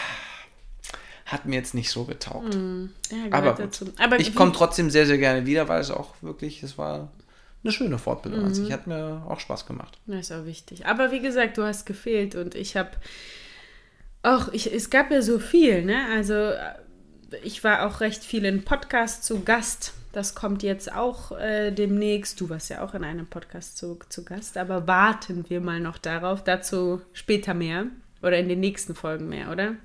hat 1.25 1.45
mir 1.45 1.55
jetzt 1.55 1.73
nicht 1.73 1.91
so 1.91 2.05
getaugt. 2.05 2.55
Ja, 2.55 3.27
gehört 3.27 3.33
Aber 3.33 3.53
gut. 3.55 3.93
Aber 3.99 4.19
Ich 4.19 4.33
komme 4.33 4.53
trotzdem 4.53 4.89
sehr, 4.89 5.05
sehr 5.05 5.17
gerne 5.17 5.45
wieder, 5.45 5.67
weil 5.67 5.81
es 5.81 5.91
auch 5.91 6.13
wirklich, 6.21 6.63
es 6.63 6.77
war 6.77 7.11
eine 7.63 7.73
schöne 7.73 7.97
Fortbildung 7.97 8.41
an 8.41 8.49
Mhm. 8.49 8.53
sich. 8.53 8.71
Hat 8.71 8.87
mir 8.87 9.23
auch 9.27 9.41
Spaß 9.41 9.65
gemacht. 9.65 9.97
Das 10.05 10.29
ist 10.29 10.31
auch 10.31 10.45
wichtig. 10.45 10.85
Aber 10.85 11.11
wie 11.11 11.19
gesagt, 11.19 11.57
du 11.57 11.63
hast 11.63 11.85
gefehlt 11.85 12.35
und 12.35 12.55
ich 12.55 12.77
habe 12.77 12.91
auch, 14.23 14.53
ich, 14.53 14.73
es 14.73 14.89
gab 14.89 15.11
ja 15.11 15.21
so 15.21 15.39
viel, 15.39 15.83
ne? 15.83 16.05
Also 16.13 16.33
äh, 16.33 16.75
ich 17.43 17.63
war 17.65 17.85
auch 17.85 17.99
recht 17.99 18.23
viel 18.23 18.45
in 18.45 18.63
Podcasts 18.63 19.25
zu 19.25 19.41
Gast. 19.43 19.93
Das 20.17 20.33
kommt 20.33 20.63
jetzt 20.63 20.91
auch 20.91 21.31
äh, 21.33 21.69
demnächst. 21.69 22.41
Du 22.41 22.49
warst 22.49 22.71
ja 22.71 22.83
auch 22.83 22.95
in 22.95 23.03
einem 23.03 23.27
Podcast 23.27 23.77
zu, 23.77 23.99
zu 24.09 24.25
Gast, 24.25 24.57
aber 24.57 24.87
warten 24.87 25.45
wir 25.47 25.61
mal 25.61 25.79
noch 25.79 25.99
darauf. 25.99 26.43
Dazu 26.43 27.01
später 27.13 27.53
mehr. 27.53 27.85
Oder 28.23 28.39
in 28.39 28.49
den 28.49 28.59
nächsten 28.59 28.95
Folgen 28.95 29.29
mehr, 29.29 29.51
oder? 29.51 29.75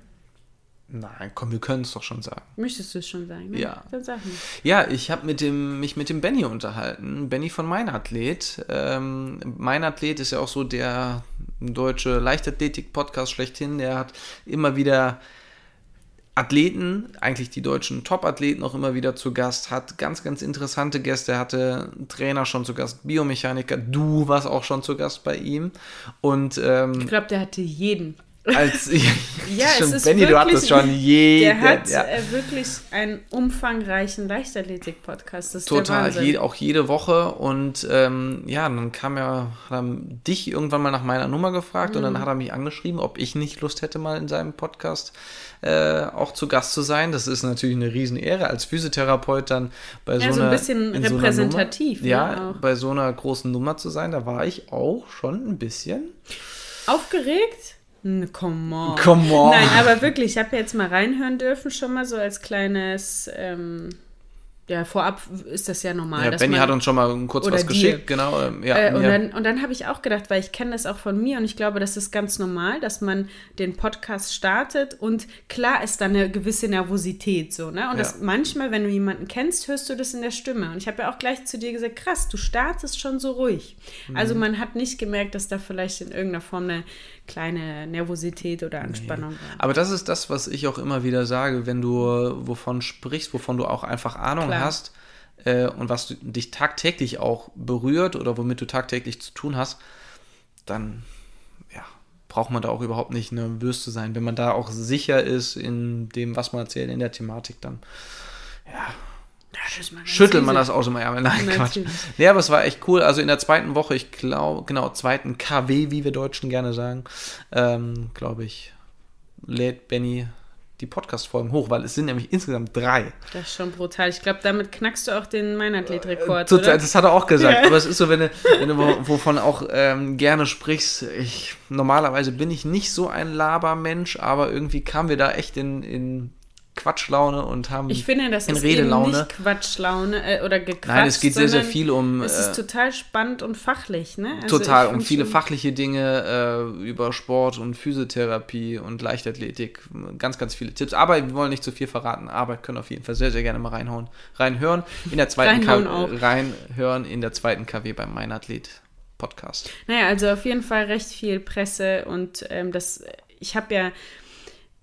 Nein, 0.87 1.31
komm, 1.35 1.51
wir 1.51 1.59
können 1.59 1.83
es 1.83 1.91
doch 1.91 2.01
schon 2.01 2.23
sagen. 2.23 2.41
Möchtest 2.55 2.95
du 2.95 2.99
es 2.99 3.07
schon 3.07 3.27
sagen? 3.27 3.51
Ne? 3.51 3.59
Ja. 3.59 3.83
Dann 3.91 4.03
sag 4.03 4.25
mal. 4.25 4.33
Ja, 4.63 4.87
ich 4.87 5.11
habe 5.11 5.23
mit 5.23 5.39
dem, 5.39 5.79
mich 5.79 5.97
mit 5.97 6.09
dem 6.09 6.19
Benny 6.19 6.45
unterhalten. 6.45 7.29
Benny 7.29 7.51
von 7.51 7.67
Mein 7.67 7.87
Athlet. 7.87 8.65
Ähm, 8.69 9.39
mein 9.55 9.83
Athlet 9.83 10.19
ist 10.19 10.31
ja 10.31 10.39
auch 10.39 10.47
so 10.47 10.63
der 10.63 11.23
deutsche 11.59 12.17
Leichtathletik-Podcast 12.17 13.31
schlechthin. 13.31 13.77
Der 13.77 13.99
hat 13.99 14.13
immer 14.47 14.75
wieder 14.75 15.21
Athleten, 16.35 17.09
eigentlich 17.21 17.51
die 17.51 17.61
deutschen 17.61 18.03
Top-Athleten 18.03 18.63
auch 18.63 18.73
immer 18.73 18.95
wieder 18.95 19.15
zu 19.15 19.33
Gast, 19.33 19.69
hat 19.69 19.99
ganz, 19.99 20.23
ganz 20.23 20.41
interessante 20.41 20.99
Gäste, 20.99 21.37
hatte 21.37 21.91
einen 21.95 22.07
Trainer 22.07 22.45
schon 22.45 22.65
zu 22.65 22.73
Gast, 22.73 23.05
Biomechaniker, 23.07 23.77
du 23.77 24.27
warst 24.27 24.47
auch 24.47 24.63
schon 24.63 24.81
zu 24.81 24.97
Gast 24.97 25.23
bei 25.23 25.35
ihm. 25.35 25.71
Und 26.21 26.59
ähm, 26.63 26.93
Ich 27.01 27.07
glaube, 27.07 27.27
der 27.27 27.39
hatte 27.39 27.61
jeden. 27.61 28.15
Als 28.45 28.89
Ja, 29.55 29.65
es 29.65 29.75
Stimmt, 29.75 29.93
ist 29.95 30.05
Benny, 30.05 30.21
du 30.21 30.27
wirklich- 30.29 30.39
hattest 30.55 30.69
schon 30.69 30.93
jeden. 30.95 31.59
Der 31.59 31.61
hat 31.61 31.89
ja. 31.89 32.03
äh, 32.05 32.21
wirklich 32.31 32.67
einen 32.91 33.19
umfangreichen 33.29 34.27
Leichtathletik-Podcast. 34.27 35.67
Total, 35.67 36.11
je, 36.23 36.37
auch 36.37 36.55
jede 36.55 36.87
Woche. 36.87 37.33
Und 37.33 37.87
ähm, 37.91 38.43
ja, 38.47 38.63
dann 38.69 38.91
kam 38.91 39.17
er, 39.17 39.51
hat 39.69 39.83
er 39.83 39.83
dich 40.27 40.49
irgendwann 40.49 40.81
mal 40.81 40.91
nach 40.91 41.03
meiner 41.03 41.27
Nummer 41.27 41.51
gefragt 41.51 41.91
Mhm. 41.91 41.97
und 41.97 42.03
dann 42.03 42.19
hat 42.19 42.27
er 42.27 42.35
mich 42.35 42.51
angeschrieben, 42.53 42.99
ob 42.99 43.17
ich 43.17 43.35
nicht 43.35 43.61
Lust 43.61 43.81
hätte, 43.81 43.99
mal 43.99 44.17
in 44.17 44.27
seinem 44.27 44.53
Podcast 44.53 45.13
äh, 45.61 46.03
auch 46.05 46.33
zu 46.33 46.47
Gast 46.47 46.73
zu 46.73 46.81
sein. 46.81 47.11
Das 47.11 47.27
ist 47.27 47.43
natürlich 47.43 47.75
eine 47.75 47.93
Riesenehre, 47.93 48.47
als 48.47 48.65
Physiotherapeut 48.65 49.49
dann 49.51 49.71
bei 50.05 50.15
Ja, 50.17 50.27
so 50.29 50.33
so 50.33 50.39
ein 50.41 50.47
einer. 50.47 50.51
bisschen 50.51 50.93
in 50.95 51.05
so 51.05 51.15
repräsentativ, 51.15 52.01
Nummer, 52.01 52.05
ne, 52.05 52.09
ja, 52.35 52.49
auch. 52.51 52.57
bei 52.61 52.75
so 52.75 52.89
einer 52.91 53.11
großen 53.13 53.51
Nummer 53.51 53.77
zu 53.77 53.89
sein, 53.89 54.11
da 54.11 54.25
war 54.25 54.45
ich 54.45 54.71
auch 54.71 55.07
schon 55.09 55.47
ein 55.47 55.57
bisschen. 55.57 56.05
Aufgeregt? 56.87 57.75
Come 58.03 58.73
on. 58.73 58.95
Come 58.97 59.31
on. 59.31 59.51
Nein, 59.51 59.69
aber 59.79 60.01
wirklich, 60.01 60.31
ich 60.31 60.37
habe 60.37 60.57
jetzt 60.57 60.73
mal 60.73 60.87
reinhören 60.87 61.37
dürfen, 61.37 61.71
schon 61.71 61.93
mal 61.93 62.05
so 62.05 62.17
als 62.17 62.41
kleines, 62.41 63.31
ähm, 63.33 63.89
ja, 64.69 64.85
vorab 64.85 65.21
ist 65.51 65.67
das 65.67 65.83
ja 65.83 65.93
normal. 65.93 66.31
Ja, 66.31 66.37
Benny 66.37 66.55
hat 66.55 66.69
uns 66.69 66.85
schon 66.85 66.95
mal 66.95 67.13
kurz 67.27 67.51
was 67.51 67.61
dir. 67.61 67.67
geschickt, 67.67 68.07
genau. 68.07 68.41
ähm, 68.41 68.63
Ja, 68.63 68.77
äh, 68.77 68.93
und, 68.95 69.01
mir. 69.01 69.07
dann, 69.09 69.33
und 69.33 69.43
dann 69.43 69.61
habe 69.61 69.73
ich 69.73 69.87
auch 69.87 70.01
gedacht, 70.01 70.29
weil 70.29 70.39
ich 70.39 70.53
kenne 70.53 70.71
das 70.71 70.85
auch 70.85 70.97
von 70.97 71.21
mir 71.21 71.37
und 71.37 71.43
ich 71.43 71.57
glaube, 71.57 71.81
das 71.81 71.97
ist 71.97 72.11
ganz 72.11 72.39
normal, 72.39 72.79
dass 72.79 73.01
man 73.01 73.27
den 73.59 73.75
Podcast 73.75 74.33
startet 74.33 74.93
und 75.01 75.27
klar 75.49 75.83
ist 75.83 75.99
da 75.99 76.05
eine 76.05 76.29
gewisse 76.31 76.69
Nervosität 76.69 77.53
so, 77.53 77.71
ne? 77.71 77.89
Und 77.91 77.99
das 77.99 78.13
Ja. 78.13 78.17
manchmal, 78.21 78.71
wenn 78.71 78.83
du 78.83 78.89
jemanden 78.89 79.27
kennst, 79.27 79.67
hörst 79.67 79.89
du 79.89 79.95
das 79.97 80.13
in 80.13 80.21
der 80.21 80.31
Stimme. 80.31 80.71
Und 80.71 80.77
ich 80.77 80.87
habe 80.87 81.01
ja 81.01 81.11
auch 81.11 81.19
gleich 81.19 81.43
zu 81.45 81.57
dir 81.57 81.73
gesagt, 81.73 81.97
krass, 81.97 82.29
du 82.29 82.37
startest 82.37 83.01
schon 83.01 83.19
so 83.19 83.31
ruhig. 83.31 83.75
Mhm. 84.07 84.15
Also 84.15 84.33
man 84.33 84.59
hat 84.59 84.75
nicht 84.75 84.97
gemerkt, 84.97 85.35
dass 85.35 85.49
da 85.49 85.57
vielleicht 85.59 85.99
in 85.99 86.11
irgendeiner 86.11 86.41
Form 86.41 86.63
eine 86.63 86.83
kleine 87.27 87.87
Nervosität 87.87 88.63
oder 88.63 88.81
Anspannung 88.81 89.31
war. 89.31 89.55
Aber 89.57 89.73
das 89.73 89.91
ist 89.91 90.09
das, 90.09 90.29
was 90.29 90.47
ich 90.47 90.67
auch 90.67 90.77
immer 90.77 91.03
wieder 91.03 91.25
sage, 91.25 91.65
wenn 91.65 91.81
du 91.81 91.93
wovon 92.47 92.81
sprichst, 92.81 93.33
wovon 93.33 93.57
du 93.57 93.65
auch 93.65 93.83
einfach 93.83 94.17
Ahnung 94.17 94.49
Klar. 94.55 94.65
hast, 94.65 94.91
äh, 95.45 95.67
und 95.67 95.89
was 95.89 96.07
du, 96.07 96.15
dich 96.15 96.51
tagtäglich 96.51 97.19
auch 97.19 97.49
berührt 97.55 98.15
oder 98.15 98.37
womit 98.37 98.61
du 98.61 98.65
tagtäglich 98.65 99.21
zu 99.21 99.31
tun 99.31 99.55
hast, 99.55 99.79
dann 100.65 101.03
ja, 101.73 101.83
braucht 102.29 102.51
man 102.51 102.61
da 102.61 102.69
auch 102.69 102.81
überhaupt 102.81 103.11
nicht 103.11 103.31
nervös 103.31 103.83
zu 103.83 103.91
sein. 103.91 104.15
Wenn 104.15 104.23
man 104.23 104.35
da 104.35 104.51
auch 104.51 104.69
sicher 104.71 105.23
ist 105.23 105.55
in 105.55 106.09
dem, 106.09 106.35
was 106.35 106.53
man 106.53 106.63
erzählt, 106.63 106.89
in 106.89 106.99
der 106.99 107.11
Thematik, 107.11 107.59
dann 107.61 107.79
ja, 108.65 108.93
man 109.91 110.05
schüttelt 110.05 110.43
man 110.43 110.55
das 110.55 110.69
aus 110.69 110.85
dem 110.85 110.95
Ärmel. 110.95 111.21
Nein, 111.21 111.47
Quatsch. 111.47 111.79
Ja, 112.17 112.31
aber 112.31 112.39
es 112.39 112.49
war 112.49 112.63
echt 112.63 112.87
cool. 112.87 113.01
Also 113.01 113.21
in 113.21 113.27
der 113.27 113.39
zweiten 113.39 113.75
Woche, 113.75 113.95
ich 113.95 114.11
glaube, 114.11 114.63
genau, 114.65 114.89
zweiten 114.89 115.37
KW, 115.37 115.91
wie 115.91 116.03
wir 116.03 116.11
Deutschen 116.11 116.49
gerne 116.49 116.73
sagen, 116.73 117.03
ähm, 117.51 118.09
glaube 118.13 118.45
ich, 118.45 118.73
lädt 119.45 119.87
Benny 119.87 120.27
die 120.83 120.87
Podcast-Folgen 120.87 121.51
hoch, 121.53 121.69
weil 121.69 121.85
es 121.85 121.95
sind 121.95 122.05
nämlich 122.05 122.33
insgesamt 122.33 122.75
drei. 122.75 123.13
Das 123.31 123.43
ist 123.43 123.55
schon 123.55 123.71
brutal. 123.71 124.09
Ich 124.09 124.21
glaube, 124.21 124.39
damit 124.43 124.73
knackst 124.73 125.07
du 125.07 125.17
auch 125.17 125.25
den 125.25 125.55
Meinathlet-Rekord. 125.55 126.51
Äh, 126.51 126.61
das 126.61 126.93
hat 126.93 127.05
er 127.05 127.13
auch 127.13 127.25
gesagt. 127.25 127.61
Ja. 127.61 127.67
Aber 127.67 127.77
es 127.77 127.85
ist 127.85 127.97
so, 127.97 128.09
wenn 128.09 128.19
du, 128.19 128.31
wenn 128.59 128.67
du 128.67 128.77
wovon 129.07 129.37
auch 129.37 129.63
ähm, 129.71 130.17
gerne 130.17 130.45
sprichst, 130.45 131.03
ich, 131.03 131.55
normalerweise 131.69 132.33
bin 132.33 132.51
ich 132.51 132.65
nicht 132.65 132.91
so 132.91 133.07
ein 133.07 133.33
Labermensch, 133.33 134.19
aber 134.19 134.51
irgendwie 134.51 134.81
kamen 134.81 135.07
wir 135.07 135.17
da 135.17 135.31
echt 135.31 135.55
in, 135.55 135.83
in 135.83 136.31
Quatschlaune 136.75 137.45
und 137.45 137.69
haben 137.69 137.89
ich 137.91 138.03
finde, 138.03 138.31
das 138.31 138.47
in 138.47 138.55
ist 138.55 138.63
Redelaune. 138.63 139.09
Eben 139.09 139.17
nicht 139.17 139.29
Quatschlaune 139.29 140.39
äh, 140.39 140.43
oder 140.43 140.59
gequatscht. 140.59 140.87
Nein, 140.87 141.07
es 141.07 141.19
geht 141.19 141.35
sehr, 141.35 141.47
sehr 141.47 141.63
viel 141.63 141.91
um. 141.91 142.21
Es 142.21 142.39
ist 142.39 142.57
äh, 142.57 142.61
total 142.61 142.91
spannend 142.91 143.43
und 143.43 143.55
fachlich, 143.55 144.17
ne? 144.17 144.39
Also 144.41 144.57
total, 144.57 144.87
um 144.87 145.01
viele 145.01 145.25
fachliche 145.25 145.71
Dinge 145.71 146.23
äh, 146.25 146.87
über 146.87 147.13
Sport 147.13 147.59
und 147.59 147.75
Physiotherapie 147.75 148.79
und 148.79 149.01
Leichtathletik. 149.03 149.81
Ganz, 150.17 150.39
ganz 150.39 150.55
viele 150.55 150.73
Tipps. 150.73 150.93
Aber 150.93 151.15
wir 151.15 151.33
wollen 151.33 151.51
nicht 151.51 151.63
zu 151.63 151.71
viel 151.71 151.87
verraten, 151.87 152.27
aber 152.27 152.57
können 152.57 152.79
auf 152.79 152.89
jeden 152.89 153.03
Fall 153.03 153.15
sehr, 153.15 153.31
sehr 153.31 153.43
gerne 153.43 153.59
mal 153.59 153.69
reinhauen. 153.69 154.09
Reinhören. 154.35 154.83
In 155.11 155.17
der 155.17 155.29
zweiten 155.29 155.63
reinhören, 155.67 156.17
reinhören 156.17 157.05
in 157.05 157.21
der 157.21 157.33
zweiten 157.33 157.67
KW 157.67 157.93
beim 157.93 158.13
Meinathlet 158.13 158.81
Podcast. 159.19 159.69
Naja, 159.87 160.07
also 160.07 160.29
auf 160.31 160.43
jeden 160.43 160.63
Fall 160.63 160.85
recht 160.85 161.07
viel 161.07 161.39
Presse 161.39 162.05
und 162.05 162.45
ähm, 162.49 162.71
das, 162.71 163.03
ich 163.39 163.55
habe 163.55 163.73
ja 163.73 163.91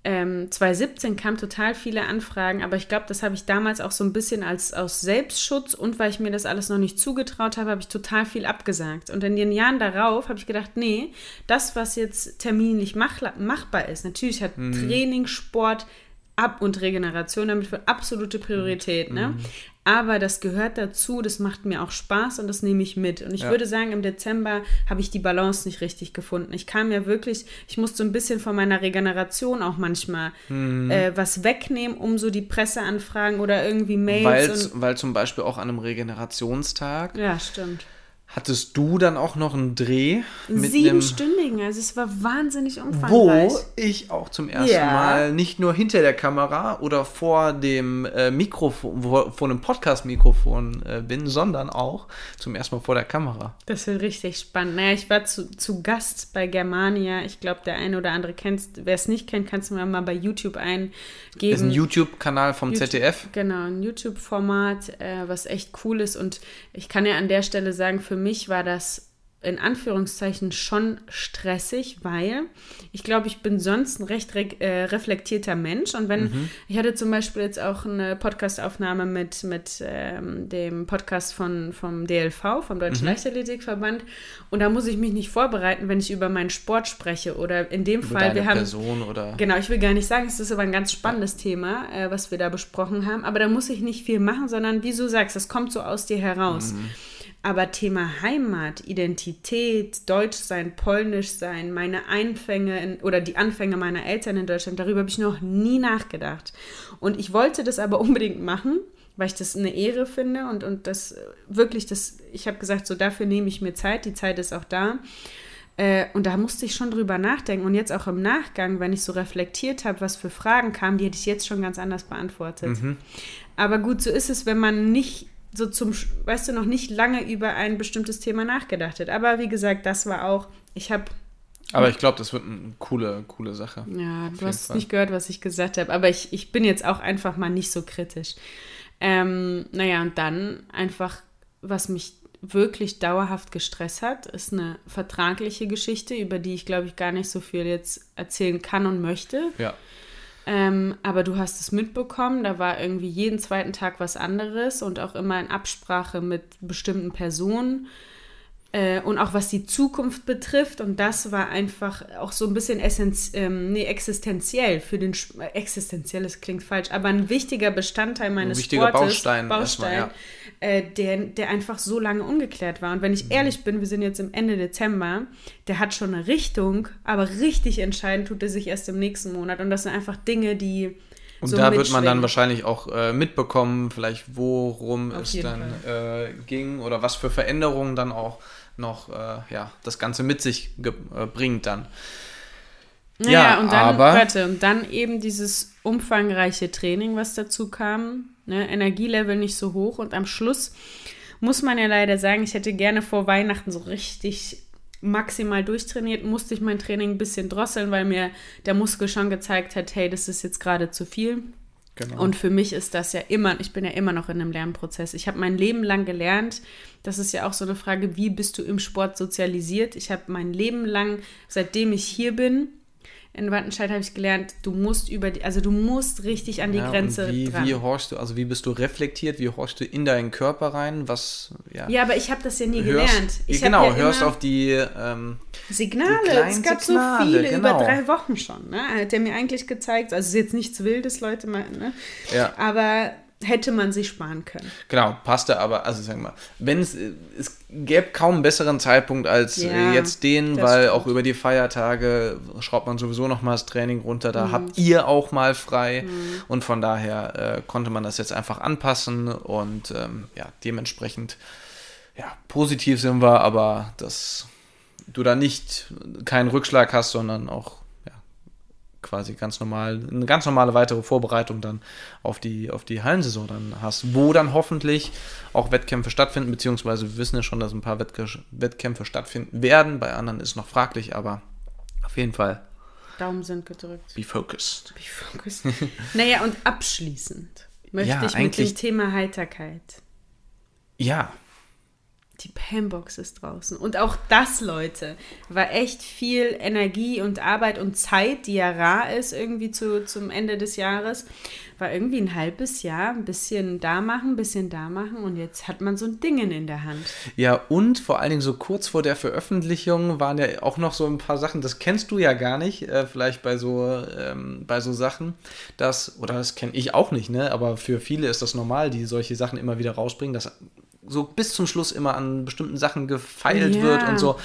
ähm, 0.03 0.51
2017 0.51 1.17
kamen 1.17 1.37
total 1.37 1.75
viele 1.75 2.07
Anfragen, 2.07 2.63
aber 2.63 2.77
ich 2.77 2.89
glaube, 2.89 3.05
das 3.07 3.23
habe 3.23 3.35
ich 3.35 3.45
damals 3.45 3.83
auch 3.83 3.91
so 3.91 4.03
ein 4.03 4.15
bisschen 4.15 4.43
als 4.43 4.73
aus 4.73 5.03
Selbstschutz 5.03 5.75
und 5.75 5.99
weil 5.99 6.09
ich 6.09 6.21
mir 6.21 6.31
das 6.31 6.47
alles 6.47 6.71
noch 6.71 6.79
nicht 6.79 6.99
zugetraut 6.99 7.59
habe, 7.59 7.71
habe 7.71 7.83
ich 7.83 7.89
total 7.89 8.25
viel 8.25 8.47
abgesagt. 8.47 9.11
Und 9.11 9.23
in 9.25 9.37
den 9.37 9.53
Jahren 9.53 9.79
darauf 9.79 10.31
habe 10.31 10.39
ich 10.39 10.47
gedacht, 10.47 10.71
nee, 10.77 11.13
das, 11.47 11.77
was 11.77 11.97
jetzt 11.97 12.39
terminlich 12.39 12.97
mach, 12.97 13.21
machbar 13.39 13.91
ist, 13.91 14.07
natürlich 14.07 14.43
hat 14.43 14.57
mhm. 14.57 14.73
Training, 14.73 15.27
Sport, 15.27 15.87
Ab- 16.35 16.63
und 16.63 16.81
Regeneration 16.81 17.49
damit 17.49 17.67
für 17.67 17.87
absolute 17.87 18.39
Priorität. 18.39 19.13
Ne? 19.13 19.29
Mhm. 19.29 19.45
Aber 19.85 20.19
das 20.19 20.41
gehört 20.41 20.77
dazu, 20.77 21.23
das 21.23 21.39
macht 21.39 21.65
mir 21.65 21.83
auch 21.83 21.91
Spaß 21.91 22.39
und 22.39 22.49
das 22.49 22.63
nehme 22.63 22.83
ich 22.83 22.97
mit. 22.97 23.23
Und 23.23 23.33
ich 23.33 23.43
ja. 23.43 23.51
würde 23.51 23.67
sagen, 23.67 23.93
im 23.93 24.03
Dezember 24.03 24.61
habe 24.89 25.01
ich 25.01 25.11
die 25.11 25.19
Balance 25.19 25.67
nicht 25.67 25.81
richtig 25.81 26.13
gefunden. 26.13 26.53
Ich 26.53 26.67
kam 26.67 26.93
ja 26.93 27.07
wirklich, 27.07 27.47
ich 27.67 27.79
musste 27.79 27.99
so 27.99 28.05
ein 28.05 28.13
bisschen 28.13 28.41
von 28.41 28.55
meiner 28.55 28.83
Regeneration 28.83 29.63
auch 29.63 29.79
manchmal 29.79 30.33
mhm. 30.49 30.91
äh, 30.91 31.17
was 31.17 31.45
wegnehmen, 31.45 31.97
um 31.97 32.19
so 32.19 32.29
die 32.29 32.43
Presseanfragen 32.43 33.41
oder 33.41 33.65
irgendwie 33.65 33.97
Mails. 33.97 34.71
weil 34.75 34.97
zum 34.99 35.15
Beispiel 35.15 35.45
auch 35.45 35.57
an 35.57 35.71
einem 35.71 35.79
Regenerationstag. 35.79 37.17
Ja, 37.17 37.39
stimmt 37.39 37.85
Hattest 38.35 38.77
du 38.77 38.99
dann 38.99 39.17
auch 39.17 39.35
noch 39.35 39.55
einen 39.55 39.75
Dreh? 39.75 40.23
Mit 40.47 40.71
Siebenstündigen, 40.71 41.61
also 41.61 41.81
es 41.81 41.97
war 41.97 42.09
wahnsinnig 42.23 42.81
umfangreich. 42.81 43.51
Wo 43.51 43.59
ich 43.75 44.11
auch 44.11 44.29
zum 44.29 44.49
ersten 44.49 44.73
ja. 44.73 44.87
Mal 44.87 45.33
nicht 45.33 45.59
nur 45.59 45.75
hinter 45.75 46.01
der 46.01 46.15
Kamera 46.15 46.79
oder 46.81 47.05
vor 47.05 47.53
dem 47.53 48.07
äh, 48.07 48.31
Mikrofon, 48.31 49.03
vor 49.03 49.43
einem 49.43 49.61
Podcast-Mikrofon 49.61 50.83
äh, 50.87 51.03
bin, 51.03 51.27
sondern 51.27 51.71
auch 51.71 52.07
zum 52.39 52.55
ersten 52.55 52.77
Mal 52.77 52.83
vor 52.83 52.95
der 52.95 53.05
Kamera. 53.05 53.55
Das 53.67 53.89
wird 53.89 54.01
richtig 54.01 54.39
spannend. 54.39 54.77
Naja, 54.77 54.93
ich 54.93 55.11
war 55.11 55.25
zu, 55.25 55.51
zu 55.51 55.83
Gast 55.83 56.33
bei 56.33 56.47
Germania. 56.47 57.23
Ich 57.23 57.41
glaube, 57.41 57.61
der 57.67 57.77
eine 57.77 57.99
oder 57.99 58.13
andere 58.13 58.33
kennt 58.33 58.61
Wer 58.77 58.95
es 58.95 59.09
nicht 59.09 59.27
kennt, 59.27 59.49
kannst 59.49 59.71
du 59.71 59.75
mir 59.75 59.87
mal 59.87 60.03
bei 60.03 60.13
YouTube 60.13 60.57
eingeben. 60.57 60.93
Ist 61.41 61.63
ein 61.63 61.71
YouTube-Kanal 61.71 62.55
vom 62.55 62.73
YouTube, 62.73 62.91
ZDF. 62.91 63.29
Genau, 63.33 63.67
ein 63.67 63.83
YouTube-Format, 63.83 65.01
äh, 65.01 65.27
was 65.27 65.47
echt 65.47 65.71
cool 65.85 66.01
ist. 66.01 66.17
Und 66.17 66.41
ich 66.73 66.89
kann 66.89 67.07
ja 67.07 67.17
an 67.17 67.29
der 67.29 67.43
Stelle 67.43 67.73
sagen, 67.73 68.01
für 68.01 68.17
mich 68.23 68.49
war 68.49 68.65
das 68.65 69.11
in 69.43 69.59
Anführungszeichen 69.59 70.53
schon 70.53 71.01
stressig, 71.09 71.99
weil 72.03 72.43
ich 72.93 73.03
glaube, 73.03 73.27
ich 73.27 73.39
bin 73.39 73.59
sonst 73.59 73.99
ein 73.99 74.05
recht 74.05 74.35
re 74.35 74.47
äh, 74.59 74.85
reflektierter 74.85 75.57
Mensch. 75.57 75.95
Und 75.95 76.11
wenn, 76.11 76.25
mhm. 76.25 76.51
ich 76.69 76.77
hatte 76.77 76.93
zum 76.93 77.11
Beispiel 77.11 77.43
jetzt 77.43 77.59
auch 77.59 77.87
eine 77.87 78.17
Podcastaufnahme 78.17 79.07
mit, 79.07 79.43
mit 79.45 79.83
ähm, 79.83 80.51
dem 80.51 80.87
Podcast 80.87 81.33
von, 81.33 81.73
vom 81.73 82.07
DLV, 82.07 82.63
vom 82.67 82.79
Deutschen 82.79 83.05
mhm. 83.05 83.13
Leichtathletikverband. 83.13 84.05
Und 84.51 84.61
da 84.61 84.69
muss 84.69 84.87
ich 84.87 84.99
mich 84.99 85.15
nicht 85.15 85.31
vorbereiten, 85.31 85.89
wenn 85.89 86.01
ich 86.01 86.11
über 86.11 86.29
meinen 86.29 86.51
Sport 86.51 86.87
spreche. 86.87 87.39
Oder 87.39 87.71
in 87.71 87.85
dem 87.85 88.01
über 88.01 88.19
Fall, 88.19 88.35
wir 88.35 88.45
haben. 88.45 88.59
Person 88.59 89.01
oder 89.01 89.37
genau, 89.39 89.57
ich 89.57 89.71
will 89.71 89.79
gar 89.79 89.95
nicht 89.95 90.07
sagen, 90.07 90.27
es 90.27 90.39
ist 90.39 90.53
aber 90.53 90.63
ein 90.63 90.73
ganz 90.73 90.93
spannendes 90.93 91.33
ja. 91.39 91.51
Thema, 91.51 91.89
äh, 91.95 92.11
was 92.11 92.31
wir 92.31 92.37
da 92.37 92.51
besprochen 92.51 93.07
haben. 93.07 93.25
Aber 93.25 93.39
da 93.39 93.49
muss 93.49 93.71
ich 93.71 93.81
nicht 93.81 94.05
viel 94.05 94.21
machen, 94.21 94.49
sondern 94.49 94.83
wie 94.83 94.95
du 94.95 95.09
sagst, 95.09 95.35
das 95.35 95.49
kommt 95.49 95.73
so 95.73 95.81
aus 95.81 96.05
dir 96.05 96.19
heraus. 96.19 96.75
Mhm. 96.75 96.91
Aber 97.43 97.71
Thema 97.71 98.21
Heimat, 98.21 98.87
Identität, 98.87 100.09
Deutsch 100.11 100.37
sein, 100.37 100.77
Polnisch 100.77 101.31
sein, 101.31 101.73
meine 101.73 102.07
Einfänge 102.07 102.83
in, 102.83 103.01
oder 103.01 103.23
die 103.23 103.37
Anfänge 103.37 103.79
meiner 103.79 104.05
Eltern 104.05 104.37
in 104.37 104.47
Deutschland, 104.47 104.79
darüber 104.79 105.01
habe 105.01 105.09
ich 105.09 105.17
noch 105.17 105.41
nie 105.41 105.79
nachgedacht. 105.79 106.53
Und 107.01 107.19
ich 107.19 107.33
wollte 107.33 107.65
das 107.65 107.79
aber 107.79 107.99
unbedingt 108.01 108.43
machen, 108.43 108.81
weil 109.17 109.29
ich 109.29 109.35
das 109.35 109.57
eine 109.57 109.75
Ehre 109.75 110.05
finde 110.05 110.51
und, 110.51 110.65
und 110.65 110.87
das 110.87 111.17
wirklich, 111.49 111.87
das, 111.87 112.19
ich 112.33 112.47
habe 112.47 112.59
gesagt, 112.59 112.87
so 112.87 112.95
dafür 112.95 113.25
nehme 113.25 113.49
ich 113.49 113.63
mir 113.63 113.75
Zeit, 113.75 114.05
die 114.05 114.15
Zeit 114.15 114.39
ist 114.39 114.53
auch 114.53 114.65
da. 114.65 114.99
Äh, 115.79 116.09
und 116.13 116.27
da 116.27 116.37
musste 116.37 116.67
ich 116.67 116.75
schon 116.75 116.91
drüber 116.91 117.17
nachdenken. 117.17 117.65
Und 117.65 117.75
jetzt 117.75 117.91
auch 117.91 118.07
im 118.07 118.21
Nachgang, 118.21 118.81
wenn 118.81 118.93
ich 118.93 119.03
so 119.03 119.13
reflektiert 119.13 119.87
habe, 119.87 120.03
was 120.03 120.15
für 120.15 120.29
Fragen 120.29 120.73
kamen, 120.73 120.99
die 120.99 121.07
hätte 121.07 121.17
ich 121.17 121.25
jetzt 121.25 121.47
schon 121.47 121.63
ganz 121.63 121.79
anders 121.79 122.05
beantwortet. 122.05 122.83
Mhm. 122.83 122.99
Aber 123.57 123.79
gut, 123.79 124.03
so 124.03 124.11
ist 124.11 124.29
es, 124.29 124.45
wenn 124.45 124.59
man 124.59 124.93
nicht 124.93 125.30
so 125.53 125.67
zum, 125.67 125.93
weißt 126.25 126.49
du, 126.49 126.53
noch 126.53 126.65
nicht 126.65 126.91
lange 126.91 127.29
über 127.31 127.55
ein 127.55 127.79
bestimmtes 127.79 128.21
Thema 128.21 128.45
nachgedacht 128.45 129.01
hat. 129.01 129.09
Aber 129.09 129.39
wie 129.39 129.49
gesagt, 129.49 129.87
das 129.87 130.07
war 130.07 130.25
auch, 130.25 130.49
ich 130.75 130.93
habe. 130.93 131.05
Aber 131.73 131.89
ich 131.89 131.99
glaube, 131.99 132.19
das 132.19 132.33
wird 132.33 132.45
eine 132.45 132.75
coole, 132.79 133.25
coole 133.29 133.55
Sache. 133.55 133.87
Ja, 133.97 134.31
du 134.31 134.47
hast 134.47 134.67
Fall. 134.67 134.77
nicht 134.77 134.89
gehört, 134.89 135.13
was 135.13 135.31
ich 135.31 135.41
gesagt 135.41 135.79
habe. 135.79 135.93
Aber 135.93 136.09
ich, 136.09 136.33
ich 136.33 136.53
bin 136.53 136.65
jetzt 136.65 136.85
auch 136.85 137.01
einfach 137.01 137.37
mal 137.37 137.51
nicht 137.51 137.71
so 137.71 137.83
kritisch. 137.83 138.35
Ähm, 139.01 139.67
naja, 139.73 140.03
und 140.03 140.19
dann 140.19 140.65
einfach, 140.73 141.23
was 141.63 141.89
mich 141.89 142.15
wirklich 142.43 142.99
dauerhaft 142.99 143.53
gestresst 143.53 144.03
hat, 144.03 144.27
ist 144.27 144.53
eine 144.53 144.79
vertragliche 144.87 145.67
Geschichte, 145.67 146.15
über 146.15 146.39
die 146.39 146.55
ich, 146.55 146.67
glaube 146.67 146.87
ich, 146.87 146.97
gar 146.97 147.13
nicht 147.13 147.31
so 147.31 147.41
viel 147.41 147.67
jetzt 147.67 148.11
erzählen 148.17 148.63
kann 148.63 148.87
und 148.87 149.01
möchte. 149.01 149.51
Ja. 149.59 149.75
Ähm, 150.51 150.97
aber 151.05 151.23
du 151.23 151.39
hast 151.39 151.61
es 151.61 151.71
mitbekommen, 151.71 152.43
da 152.43 152.59
war 152.59 152.81
irgendwie 152.81 153.09
jeden 153.09 153.39
zweiten 153.39 153.73
Tag 153.73 154.01
was 154.01 154.17
anderes 154.17 154.83
und 154.83 154.99
auch 154.99 155.15
immer 155.15 155.39
in 155.39 155.47
Absprache 155.47 156.21
mit 156.21 156.43
bestimmten 156.61 157.13
Personen. 157.13 157.87
Äh, 158.73 159.01
und 159.01 159.19
auch 159.19 159.35
was 159.35 159.49
die 159.49 159.67
Zukunft 159.67 160.27
betrifft. 160.27 160.81
Und 160.81 161.01
das 161.01 161.33
war 161.33 161.49
einfach 161.49 162.05
auch 162.21 162.31
so 162.31 162.47
ein 162.47 162.55
bisschen 162.55 162.79
essenz 162.79 163.33
ähm, 163.35 163.73
nee, 163.73 163.83
existenziell 163.85 164.79
für 164.79 164.97
den 164.97 165.11
Sp 165.11 165.43
existenzielles 165.55 166.41
klingt 166.41 166.63
falsch, 166.63 166.93
aber 166.93 167.09
ein 167.09 167.29
wichtiger 167.29 167.73
Bestandteil 167.73 168.31
meines 168.31 168.59
ein 168.59 168.61
wichtiger 168.61 168.91
Sportes, 168.91 169.15
Baustein, 169.15 169.49
Baustein 169.49 169.99
ja. 169.99 170.11
äh, 170.61 170.83
der, 170.83 171.17
der 171.17 171.49
einfach 171.49 171.81
so 171.81 171.99
lange 171.99 172.23
ungeklärt 172.23 172.81
war. 172.81 172.93
Und 172.93 173.03
wenn 173.03 173.13
ich 173.13 173.25
mhm. 173.25 173.33
ehrlich 173.33 173.65
bin, 173.65 173.81
wir 173.81 173.89
sind 173.89 174.03
jetzt 174.03 174.21
im 174.21 174.33
Ende 174.33 174.57
Dezember, 174.57 175.23
der 175.67 175.81
hat 175.81 175.93
schon 175.93 176.15
eine 176.15 176.29
Richtung, 176.29 176.87
aber 177.03 177.29
richtig 177.29 177.81
entscheiden 177.81 178.25
tut 178.25 178.41
er 178.45 178.51
sich 178.51 178.69
erst 178.69 178.89
im 178.89 179.01
nächsten 179.01 179.33
Monat. 179.33 179.59
Und 179.59 179.71
das 179.71 179.83
sind 179.83 179.93
einfach 179.93 180.17
Dinge, 180.17 180.55
die 180.55 180.97
und 181.41 181.49
so 181.49 181.57
da 181.57 181.73
wird 181.73 181.91
man 181.91 182.05
dann 182.05 182.21
wahrscheinlich 182.21 182.65
auch 182.65 182.89
äh, 182.89 183.13
mitbekommen, 183.13 183.91
vielleicht 183.91 184.37
worum 184.37 185.13
Auf 185.13 185.23
es 185.23 185.41
dann 185.41 185.63
äh, 185.87 186.35
ging 186.47 186.81
oder 186.81 187.03
was 187.03 187.17
für 187.17 187.31
Veränderungen 187.31 187.97
dann 187.97 188.13
auch 188.13 188.41
noch 188.81 189.09
äh, 189.09 189.43
ja, 189.51 189.71
das 189.85 189.99
Ganze 189.99 190.23
mit 190.23 190.43
sich 190.43 190.71
äh, 190.83 191.27
bringt 191.27 191.67
dann. 191.67 191.87
Naja, 193.19 193.33
ja, 193.33 193.61
und 193.61 193.71
dann, 193.71 193.85
aber, 193.85 194.15
warte, 194.15 194.47
und 194.47 194.63
dann 194.63 194.91
eben 194.91 195.21
dieses 195.21 195.75
umfangreiche 195.83 196.71
Training, 196.71 197.17
was 197.17 197.35
dazu 197.35 197.71
kam, 197.71 198.31
ne, 198.47 198.69
Energielevel 198.69 199.37
nicht 199.37 199.57
so 199.57 199.75
hoch 199.75 199.99
und 199.99 200.15
am 200.15 200.25
Schluss 200.25 200.73
muss 201.41 201.63
man 201.63 201.79
ja 201.79 201.87
leider 201.87 202.19
sagen, 202.19 202.43
ich 202.43 202.55
hätte 202.55 202.73
gerne 202.73 203.03
vor 203.03 203.27
Weihnachten 203.27 203.73
so 203.73 203.81
richtig 203.81 204.63
maximal 205.03 205.65
durchtrainiert, 205.65 206.25
musste 206.25 206.55
ich 206.55 206.61
mein 206.61 206.79
Training 206.79 207.13
ein 207.13 207.19
bisschen 207.19 207.49
drosseln, 207.49 207.91
weil 207.91 208.05
mir 208.05 208.31
der 208.67 208.75
Muskel 208.75 209.09
schon 209.09 209.31
gezeigt 209.31 209.77
hat, 209.77 209.95
hey, 209.95 210.11
das 210.11 210.29
ist 210.29 210.43
jetzt 210.43 210.61
gerade 210.61 210.91
zu 210.91 211.07
viel. 211.07 211.43
Genau. 212.01 212.23
Und 212.23 212.35
für 212.35 212.49
mich 212.49 212.73
ist 212.73 212.95
das 212.95 213.13
ja 213.13 213.21
immer, 213.29 213.61
ich 213.61 213.73
bin 213.73 213.85
ja 213.85 213.91
immer 213.91 214.13
noch 214.13 214.31
in 214.31 214.41
einem 214.41 214.53
Lernprozess. 214.53 215.13
Ich 215.13 215.29
habe 215.29 215.39
mein 215.39 215.59
Leben 215.59 215.85
lang 215.85 216.07
gelernt. 216.07 216.63
Das 217.03 217.19
ist 217.19 217.33
ja 217.33 217.47
auch 217.47 217.53
so 217.53 217.67
eine 217.67 217.75
Frage, 217.75 218.17
wie 218.17 218.31
bist 218.31 218.57
du 218.57 218.63
im 218.63 218.79
Sport 218.79 219.19
sozialisiert? 219.19 219.97
Ich 219.97 220.11
habe 220.11 220.23
mein 220.29 220.55
Leben 220.55 220.87
lang, 220.87 221.19
seitdem 221.47 221.93
ich 221.93 222.05
hier 222.05 222.35
bin, 222.35 222.69
in 223.33 223.51
Wattenscheid 223.53 223.91
habe 223.91 224.01
ich 224.01 224.13
gelernt, 224.13 224.55
du 224.63 224.73
musst 224.73 225.09
über 225.09 225.31
die, 225.31 225.45
also 225.45 225.61
du 225.61 225.71
musst 225.71 226.25
richtig 226.25 226.63
an 226.63 226.73
die 226.73 226.79
Ja, 226.79 226.91
Grenze 226.91 227.31
wie, 227.31 227.45
dran. 227.45 227.65
wie 227.65 227.75
horchst 227.77 228.11
du, 228.11 228.17
also 228.17 228.37
wie 228.37 228.45
bist 228.45 228.67
du 228.67 228.73
reflektiert, 228.73 229.39
wie 229.39 229.49
horchst 229.49 229.79
du 229.79 229.85
in 229.85 230.05
deinen 230.05 230.33
Körper 230.33 230.75
rein, 230.75 231.07
was, 231.07 231.55
ja, 231.73 231.89
ja, 231.89 232.03
aber 232.03 232.17
ich 232.17 232.31
habe 232.31 232.43
das 232.43 232.59
ja 232.59 232.67
nie 232.67 232.83
hörst, 232.83 233.09
gelernt. 233.13 233.33
Ich 233.47 233.63
genau, 233.63 233.85
ja 233.85 233.95
hörst 233.95 234.23
auf 234.25 234.39
die, 234.39 234.71
ähm, 234.71 235.39
Signale. 235.71 236.11
die 236.25 236.51
Es 236.51 236.63
gab 236.63 236.81
Signale, 236.81 237.25
so 237.25 237.25
viele, 237.39 237.43
genau. 237.51 237.59
über 237.59 237.85
drei 237.85 238.09
Wochen 238.09 238.37
schon. 238.37 238.69
Ne? 238.71 238.81
Hat 239.01 239.13
der 239.13 239.21
mir 239.21 239.35
eigentlich 239.35 239.69
gezeigt, 239.69 240.13
also 240.13 240.27
es 240.27 240.35
ist 240.35 240.35
jetzt 240.35 240.55
nichts 240.55 240.83
Wildes, 240.83 241.21
Leute, 241.21 241.47
mal, 241.47 241.65
ne? 241.71 241.93
ja, 242.35 242.53
aber 242.57 243.13
hätte 243.43 243.73
man 243.73 243.91
sich 243.93 244.09
sparen 244.09 244.45
können. 244.45 244.71
genau, 244.89 245.17
passte 245.25 245.59
aber, 245.61 245.87
also 245.87 246.03
sagen 246.03 246.21
wir 246.21 246.29
mal, 246.29 246.35
wenn 246.59 246.81
es, 246.81 246.95
es 247.39 247.57
gäbe 247.71 248.09
kaum 248.13 248.35
einen 248.35 248.43
besseren 248.43 248.79
Zeitpunkt 248.81 249.27
als 249.27 249.57
Ja, 249.57 249.71
äh, 249.71 249.95
jetzt 249.95 250.23
den, 250.23 250.61
weil 250.61 250.83
stimmt. 250.89 250.93
auch 250.93 251.07
über 251.07 251.23
die 251.23 251.33
Feiertage 251.33 252.39
schraubt 252.61 252.87
man 252.87 252.99
sowieso 252.99 253.29
noch 253.29 253.41
mal 253.43 253.53
das 253.53 253.65
Training 253.67 254.01
runter, 254.01 254.29
Mhm. 254.29 254.33
da 254.35 254.51
habt 254.51 254.77
ihr 254.79 255.09
auch 255.09 255.33
mal 255.33 255.55
frei 255.55 256.05
und 256.49 256.65
von 256.65 256.81
daher 256.83 257.57
äh, 257.59 257.63
konnte 257.67 257.91
man 257.91 258.03
das 258.03 258.19
jetzt 258.19 258.33
einfach 258.33 258.61
anpassen 258.61 259.29
und 259.29 259.91
ähm, 259.93 260.29
ja, 260.37 260.47
dementsprechend, 260.65 261.39
ja, 262.19 262.27
positiv 262.49 263.01
sind 263.01 263.23
wir, 263.23 263.41
aber 263.41 263.95
dass 263.97 264.47
du 265.07 265.23
da 265.23 265.35
nicht 265.35 265.93
keinen 266.27 266.49
Rückschlag 266.51 266.93
hast, 266.93 267.13
sondern 267.13 267.49
auch 267.49 267.73
ja, 267.73 267.80
quasi 269.03 269.35
ganz 269.35 269.61
normal, 269.61 270.01
eine 270.11 270.27
ganz 270.27 270.45
normale 270.47 270.75
weitere 270.75 271.03
Vorbereitung 271.03 271.61
dann 271.61 271.81
auf 272.23 272.39
die, 272.39 272.71
auf 272.71 272.85
die 272.85 273.03
Hallensaison 273.03 273.47
dann 273.47 273.77
hast, 273.81 274.15
wo 274.15 274.33
dann 274.33 274.53
hoffentlich 274.53 275.13
auch 275.53 275.71
Wettkämpfe 275.73 276.11
stattfinden, 276.11 276.51
beziehungsweise 276.51 277.09
wir 277.11 277.17
wissen 277.17 277.37
ja 277.37 277.43
schon, 277.43 277.61
dass 277.61 277.73
ein 277.73 277.81
paar 277.81 277.99
Wettkämpfe 277.99 279.05
stattfinden 279.05 279.63
werden, 279.63 279.99
bei 280.01 280.13
anderen 280.13 280.41
ist 280.41 280.57
noch 280.57 280.67
fraglich, 280.67 281.17
aber 281.17 281.41
auf 282.05 282.17
jeden 282.17 282.33
Fall 282.33 282.63
Daumen 283.19 283.43
sind 283.43 283.67
gedrückt. 283.67 284.15
be 284.15 284.23
focused. 284.23 284.95
Be 284.95 285.01
focused. 285.03 285.67
naja, 286.15 286.43
und 286.43 286.57
abschließend 286.65 287.69
möchte 287.93 288.11
Ja, 288.11 288.17
ich 288.19 288.23
mit 288.23 288.35
eigentlich- 288.37 288.75
dem 288.75 288.77
Thema 288.79 289.13
Heiterkeit. 289.13 290.03
Ja, 290.97 291.33
Die 292.41 292.49
Pambox 292.49 293.19
ist 293.19 293.43
draußen. 293.43 293.77
Und 293.77 293.99
auch 293.99 294.17
das, 294.31 294.63
Leute, 294.63 295.17
war 295.51 295.73
echt 295.73 296.03
viel 296.03 296.57
Energie 296.59 297.21
und 297.21 297.45
Arbeit 297.45 297.79
und 297.79 297.97
Zeit, 297.97 298.47
die 298.47 298.55
ja 298.55 298.71
rar 298.71 299.15
ist, 299.15 299.33
irgendwie 299.33 299.71
zu, 299.71 300.07
zum 300.07 300.31
Ende 300.31 300.57
des 300.57 300.77
Jahres. 300.77 301.27
War 301.79 301.93
irgendwie 301.93 302.21
ein 302.21 302.35
halbes 302.35 302.83
Jahr, 302.83 303.11
ein 303.11 303.25
bisschen 303.25 303.81
da 303.81 304.01
machen, 304.01 304.33
ein 304.33 304.37
bisschen 304.37 304.69
da 304.69 304.91
machen 304.91 305.17
und 305.25 305.37
jetzt 305.37 305.67
hat 305.67 305.81
man 305.81 305.97
so 305.97 306.05
ein 306.05 306.21
Ding 306.21 306.39
in 306.39 306.67
der 306.67 306.85
Hand. 306.85 307.07
Ja, 307.37 307.55
und 307.71 307.99
vor 307.99 308.21
allen 308.21 308.31
Dingen 308.31 308.43
so 308.43 308.55
kurz 308.55 308.89
vor 308.89 309.03
der 309.03 309.17
Veröffentlichung 309.17 310.21
waren 310.21 310.37
ja 310.37 310.63
auch 310.63 310.77
noch 310.77 310.93
so 310.93 311.07
ein 311.07 311.17
paar 311.17 311.39
Sachen, 311.39 311.63
das 311.63 311.79
kennst 311.79 312.11
du 312.11 312.19
ja 312.19 312.35
gar 312.35 312.59
nicht, 312.59 312.83
äh, 312.83 313.07
vielleicht 313.07 313.41
bei 313.41 313.57
so, 313.57 314.05
ähm, 314.19 314.65
bei 314.67 314.81
so 314.81 314.93
Sachen, 314.93 315.35
dass, 315.79 316.19
oder 316.21 316.35
das 316.35 316.55
kenne 316.55 316.73
ich 316.75 316.93
auch 316.93 317.13
nicht, 317.13 317.31
ne? 317.31 317.51
aber 317.51 317.79
für 317.79 317.99
viele 317.99 318.29
ist 318.29 318.43
das 318.43 318.55
normal, 318.55 318.91
die 318.91 319.07
solche 319.07 319.35
Sachen 319.35 319.59
immer 319.59 319.79
wieder 319.79 319.93
rausbringen, 319.93 320.35
dass 320.35 320.53
so 321.07 321.25
bis 321.25 321.55
zum 321.55 321.67
Schluss 321.67 321.93
immer 321.93 322.15
an 322.17 322.45
bestimmten 322.45 322.77
Sachen 322.77 323.09
gefeilt 323.09 323.77
Ja. 323.77 323.83
wird 323.83 324.03
und 324.09 324.19
so. 324.19 324.39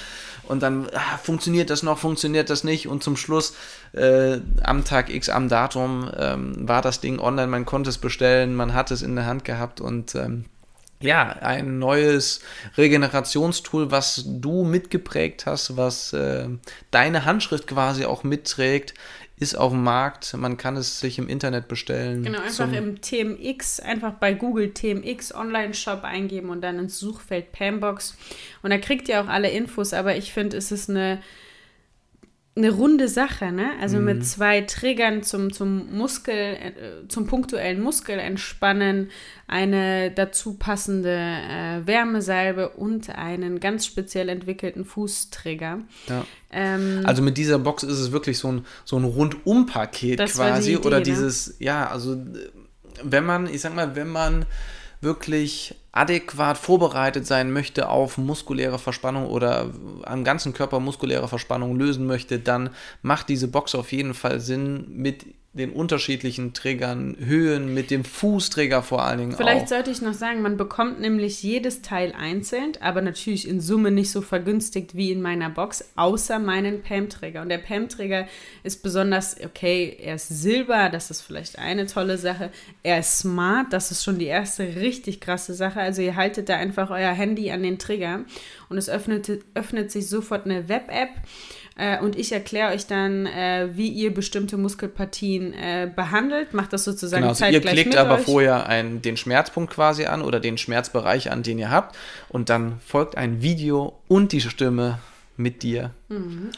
Und 0.44 0.62
dann 0.62 0.88
ah, 0.94 1.18
funktioniert 1.18 1.70
das 1.70 1.82
noch, 1.82 1.98
funktioniert 1.98 2.50
das 2.50 2.64
nicht. 2.64 2.88
Und 2.88 3.02
zum 3.02 3.16
Schluss, 3.16 3.54
äh, 3.92 4.38
am 4.62 4.84
Tag 4.84 5.10
X, 5.10 5.28
am 5.28 5.48
Datum, 5.48 6.10
ähm, 6.16 6.68
war 6.68 6.82
das 6.82 7.00
Ding 7.00 7.18
online, 7.18 7.48
man 7.48 7.66
konnte 7.66 7.90
es 7.90 7.98
bestellen, 7.98 8.54
man 8.54 8.72
hat 8.72 8.90
es 8.90 9.02
in 9.02 9.16
der 9.16 9.26
Hand 9.26 9.44
gehabt 9.44 9.80
und 9.80 10.14
ähm, 10.14 10.44
ja, 11.00 11.28
ein 11.28 11.78
neues 11.78 12.40
Regenerationstool, 12.78 13.90
was 13.90 14.22
du 14.26 14.64
mitgeprägt 14.64 15.44
hast, 15.44 15.76
was 15.76 16.12
äh, 16.14 16.48
deine 16.90 17.24
Handschrift 17.26 17.66
quasi 17.66 18.06
auch 18.06 18.24
mitträgt, 18.24 18.94
ist 19.38 19.56
auf 19.56 19.72
dem 19.72 19.82
Markt. 19.82 20.34
Man 20.34 20.56
kann 20.56 20.76
es 20.76 21.00
sich 21.00 21.18
im 21.18 21.28
Internet 21.28 21.68
bestellen. 21.68 22.22
Genau, 22.22 22.40
einfach 22.40 22.72
im 22.72 23.00
TMX, 23.00 23.80
einfach 23.80 24.14
bei 24.14 24.32
Google 24.32 24.72
TMX 24.72 25.34
Online-Shop 25.34 26.04
eingeben 26.04 26.48
und 26.48 26.62
dann 26.62 26.78
ins 26.78 26.98
Suchfeld 26.98 27.52
Pambox. 27.52 28.16
Und 28.62 28.70
da 28.70 28.78
kriegt 28.78 29.08
ihr 29.08 29.20
auch 29.20 29.28
alle 29.28 29.50
Infos, 29.50 29.92
aber 29.92 30.16
ich 30.16 30.32
finde, 30.32 30.56
es 30.56 30.72
ist 30.72 30.88
eine, 30.88 31.20
eine 32.56 32.70
runde 32.70 33.06
Sache, 33.08 33.52
ne? 33.52 33.72
Also 33.82 33.98
Mhm. 33.98 34.04
mit 34.04 34.26
zwei 34.26 34.62
Triggern 34.62 35.22
zum, 35.22 35.52
zum 35.52 35.94
Muskel, 35.94 36.34
äh, 36.34 36.72
zum 37.08 37.26
punktuellen 37.26 37.82
Muskelentspannen, 37.82 39.10
eine 39.46 40.10
dazu 40.10 40.54
passende 40.54 41.10
äh, 41.14 41.86
Wärmesalbe 41.86 42.70
und 42.70 43.10
einen 43.10 43.60
ganz 43.60 43.84
speziell 43.84 44.30
entwickelten 44.30 44.86
Fußtrigger. 44.86 45.80
Ja. 46.08 46.24
Ähm, 46.50 47.02
Also 47.04 47.20
mit 47.22 47.36
dieser 47.36 47.58
Box 47.58 47.82
ist 47.82 47.98
es 47.98 48.10
wirklich 48.10 48.38
so 48.38 48.50
ein, 48.52 48.64
so 48.86 48.96
ein 48.98 49.04
Rundum-Paket 49.04 50.18
war 50.18 50.26
die 50.26 50.32
quasi. 50.32 50.72
Idee, 50.74 50.86
oder 50.86 50.98
ne? 50.98 51.02
dieses, 51.04 51.56
ja, 51.58 51.88
also 51.90 52.16
wenn 53.02 53.24
man, 53.26 53.46
ich 53.46 53.60
sag 53.60 53.74
mal, 53.74 53.94
wenn 53.94 54.08
man 54.08 54.46
wirklich 55.00 55.74
adäquat 55.92 56.58
vorbereitet 56.58 57.26
sein 57.26 57.52
möchte 57.52 57.88
auf 57.88 58.18
muskuläre 58.18 58.78
Verspannung 58.78 59.26
oder 59.26 59.70
am 60.02 60.24
ganzen 60.24 60.52
Körper 60.52 60.80
muskuläre 60.80 61.28
Verspannung 61.28 61.76
lösen 61.76 62.06
möchte, 62.06 62.38
dann 62.38 62.70
macht 63.02 63.28
diese 63.28 63.48
Box 63.48 63.74
auf 63.74 63.92
jeden 63.92 64.14
Fall 64.14 64.40
Sinn 64.40 64.86
mit 64.88 65.24
den 65.56 65.72
unterschiedlichen 65.72 66.52
Trägern, 66.52 67.16
Höhen, 67.18 67.72
mit 67.72 67.90
dem 67.90 68.04
Fußträger 68.04 68.82
vor 68.82 69.02
allen 69.02 69.18
Dingen 69.18 69.32
Vielleicht 69.32 69.64
auch. 69.64 69.68
sollte 69.68 69.90
ich 69.90 70.02
noch 70.02 70.12
sagen, 70.12 70.42
man 70.42 70.56
bekommt 70.56 71.00
nämlich 71.00 71.42
jedes 71.42 71.80
Teil 71.80 72.12
einzeln, 72.12 72.72
aber 72.80 73.00
natürlich 73.00 73.48
in 73.48 73.60
Summe 73.60 73.90
nicht 73.90 74.10
so 74.10 74.20
vergünstigt 74.20 74.94
wie 74.94 75.10
in 75.10 75.22
meiner 75.22 75.48
Box, 75.48 75.84
außer 75.96 76.38
meinen 76.38 76.82
PAM-Träger. 76.82 77.40
Und 77.40 77.48
der 77.48 77.58
PAM-Träger 77.58 78.26
ist 78.64 78.82
besonders, 78.82 79.36
okay, 79.42 79.96
er 80.00 80.16
ist 80.16 80.28
silber, 80.28 80.90
das 80.90 81.10
ist 81.10 81.22
vielleicht 81.22 81.58
eine 81.58 81.86
tolle 81.86 82.18
Sache. 82.18 82.50
Er 82.82 82.98
ist 82.98 83.18
smart, 83.18 83.72
das 83.72 83.90
ist 83.90 84.04
schon 84.04 84.18
die 84.18 84.26
erste 84.26 84.76
richtig 84.76 85.20
krasse 85.20 85.54
Sache. 85.54 85.80
Also 85.80 86.02
ihr 86.02 86.16
haltet 86.16 86.50
da 86.50 86.56
einfach 86.56 86.90
euer 86.90 87.12
Handy 87.12 87.50
an 87.50 87.62
den 87.62 87.78
Trigger 87.78 88.20
und 88.68 88.76
es 88.76 88.90
öffnet, 88.90 89.30
öffnet 89.54 89.90
sich 89.90 90.08
sofort 90.08 90.44
eine 90.44 90.68
Web-App. 90.68 91.10
Äh, 91.78 92.00
und 92.00 92.16
ich 92.18 92.32
erkläre 92.32 92.72
euch 92.72 92.86
dann, 92.86 93.26
äh, 93.26 93.68
wie 93.74 93.88
ihr 93.88 94.12
bestimmte 94.12 94.56
Muskelpartien 94.56 95.52
äh, 95.52 95.90
behandelt. 95.94 96.54
Macht 96.54 96.72
das 96.72 96.84
sozusagen 96.84 97.22
Genau, 97.22 97.30
also 97.30 97.44
ihr 97.44 97.52
zeitgleich 97.52 97.74
klickt 97.74 97.90
mit 97.90 97.98
aber 97.98 98.16
euch. 98.16 98.24
vorher 98.24 98.66
einen, 98.66 99.02
den 99.02 99.16
Schmerzpunkt 99.16 99.72
quasi 99.72 100.06
an 100.06 100.22
oder 100.22 100.40
den 100.40 100.56
Schmerzbereich 100.56 101.30
an, 101.30 101.42
den 101.42 101.58
ihr 101.58 101.70
habt. 101.70 101.96
Und 102.30 102.48
dann 102.48 102.80
folgt 102.80 103.16
ein 103.18 103.42
Video 103.42 103.98
und 104.08 104.32
die 104.32 104.40
Stimme 104.40 104.98
mit 105.36 105.62
dir. 105.62 105.90